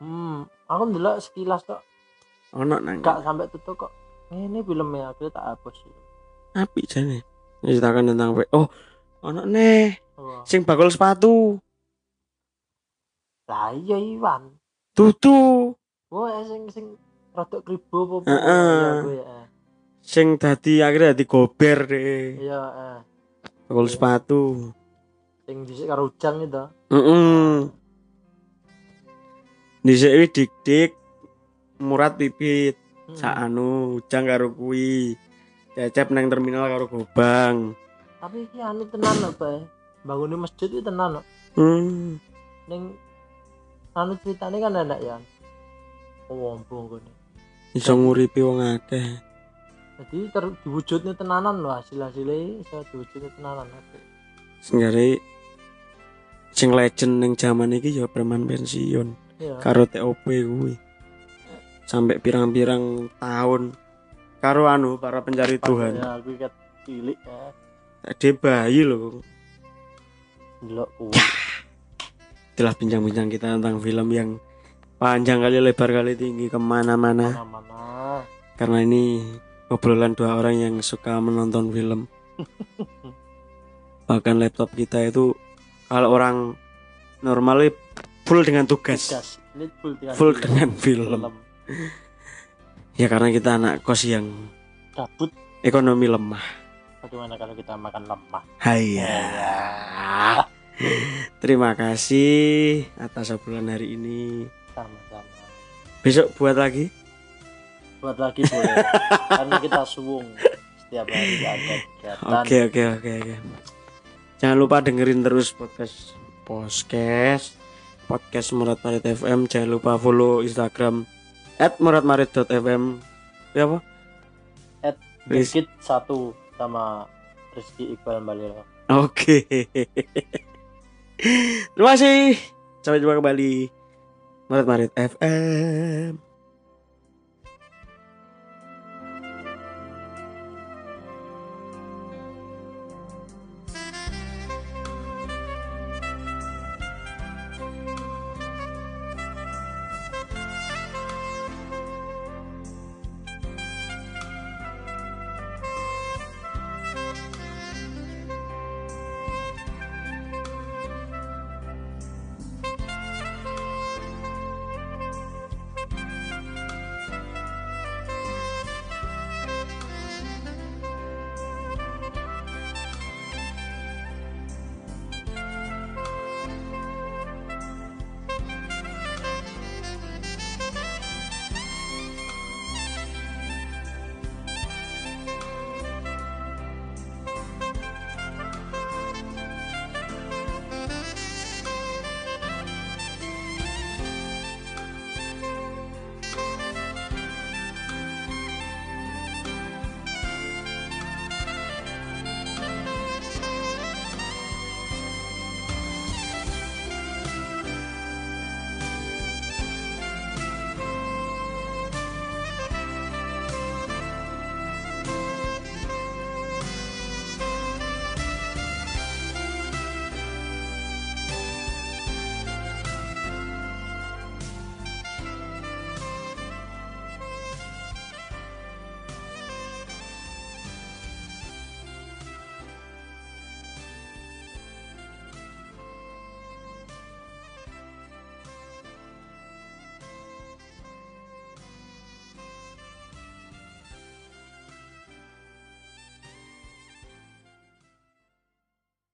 [0.00, 1.80] Hmm, aku ndelok sekilas kok
[2.50, 3.92] ono nang gak sampai tutup kok.
[4.30, 5.86] Ini filmnya aku tak hapus.
[6.54, 7.20] api jane
[7.64, 8.66] ceritakan tentang oh
[9.20, 10.44] ono nih Wah.
[10.44, 11.58] sing bakul sepatu
[13.44, 14.56] Lah iya Iwan.
[14.92, 15.72] tutu
[16.08, 16.86] Oh, eh, sing sing
[17.34, 18.30] rada kribo apa?
[18.30, 18.78] Heeh.
[18.78, 19.44] Ya, kuwi, eh.
[20.00, 22.98] sing dadi akhirnya dadi gober deh Iya, eh.
[23.66, 23.92] bakul Iya.
[23.92, 24.42] sepatu
[25.44, 26.64] Sing dhisik karo Ujang itu.
[26.88, 27.68] Heeh.
[29.82, 30.90] Dhisik wi dik-dik
[31.78, 33.20] Murat pipit Hmm.
[33.20, 35.12] sak anu ujang karo kuwi.
[35.74, 37.74] Cecep nang terminal karo Gobang.
[38.22, 39.66] Tapi iki anu tenan lho, Pak.
[40.06, 41.22] Bangunnya masjid itu tenan lho.
[41.58, 42.22] Hmm.
[42.70, 42.94] Ning
[43.92, 45.18] anu ceritane kan enak ya.
[46.30, 47.12] Wombong kene.
[47.74, 49.18] Iso nguripi wong akeh.
[49.94, 53.66] Jadi ter diwujudnya tenanan lho hasil-hasilnya iso diwujudnya tenanan.
[54.62, 55.18] Senggare
[56.54, 59.58] sing legend ning jaman iki ya preman pensiun Iya.
[59.58, 60.78] karo TOP kuwi.
[61.84, 63.74] Sampai pirang-pirang tahun
[64.44, 65.96] karo anu para pencari Tuhan.
[65.96, 66.52] Ya, aku ket
[66.84, 67.40] cilik ya.
[68.04, 69.24] Tadi bayi loh.
[70.60, 71.16] Delok kuwi.
[72.52, 74.36] Itulah bincang-bincang kita tentang film yang
[75.00, 78.22] panjang kali lebar kali tinggi ke mana-mana Mana-mana.
[78.54, 79.26] karena ini
[79.66, 82.06] obrolan dua orang yang suka menonton film
[84.06, 85.34] bahkan laptop kita itu
[85.90, 86.54] kalau orang
[87.26, 87.74] normal
[88.22, 89.42] full dengan tugas Gas.
[89.58, 89.98] Ini full
[90.38, 91.02] dengan film.
[91.10, 91.34] dengan film
[92.94, 94.26] ya karena kita anak kos yang
[94.94, 95.30] Gabut.
[95.66, 96.64] ekonomi lemah
[97.04, 98.42] Bagaimana kalau kita makan lemah?
[98.64, 99.20] Haya.
[101.36, 104.48] Terima kasih atas obrolan hari ini.
[104.72, 105.28] Sama-sama.
[106.00, 106.88] Besok buat lagi.
[108.00, 108.76] Buat lagi boleh.
[109.36, 110.24] Karena kita suwung
[110.80, 112.40] setiap hari ada kegiatan.
[112.40, 113.34] Oke oke oke oke.
[114.40, 116.16] Jangan lupa dengerin terus podcast
[116.48, 117.52] podcast
[118.08, 119.44] podcast Murat Marit FM.
[119.44, 121.04] Jangan lupa follow Instagram
[121.64, 123.00] at muradmarit.fm
[123.56, 123.78] ya apa?
[124.84, 127.08] at biskit satu sama
[127.56, 128.68] Rizky Iqbal Balil oke.
[128.92, 129.42] Okay.
[131.72, 132.36] terima kasih.
[132.84, 133.72] Sampai jumpa kembali.
[134.52, 136.33] Marit Marit FM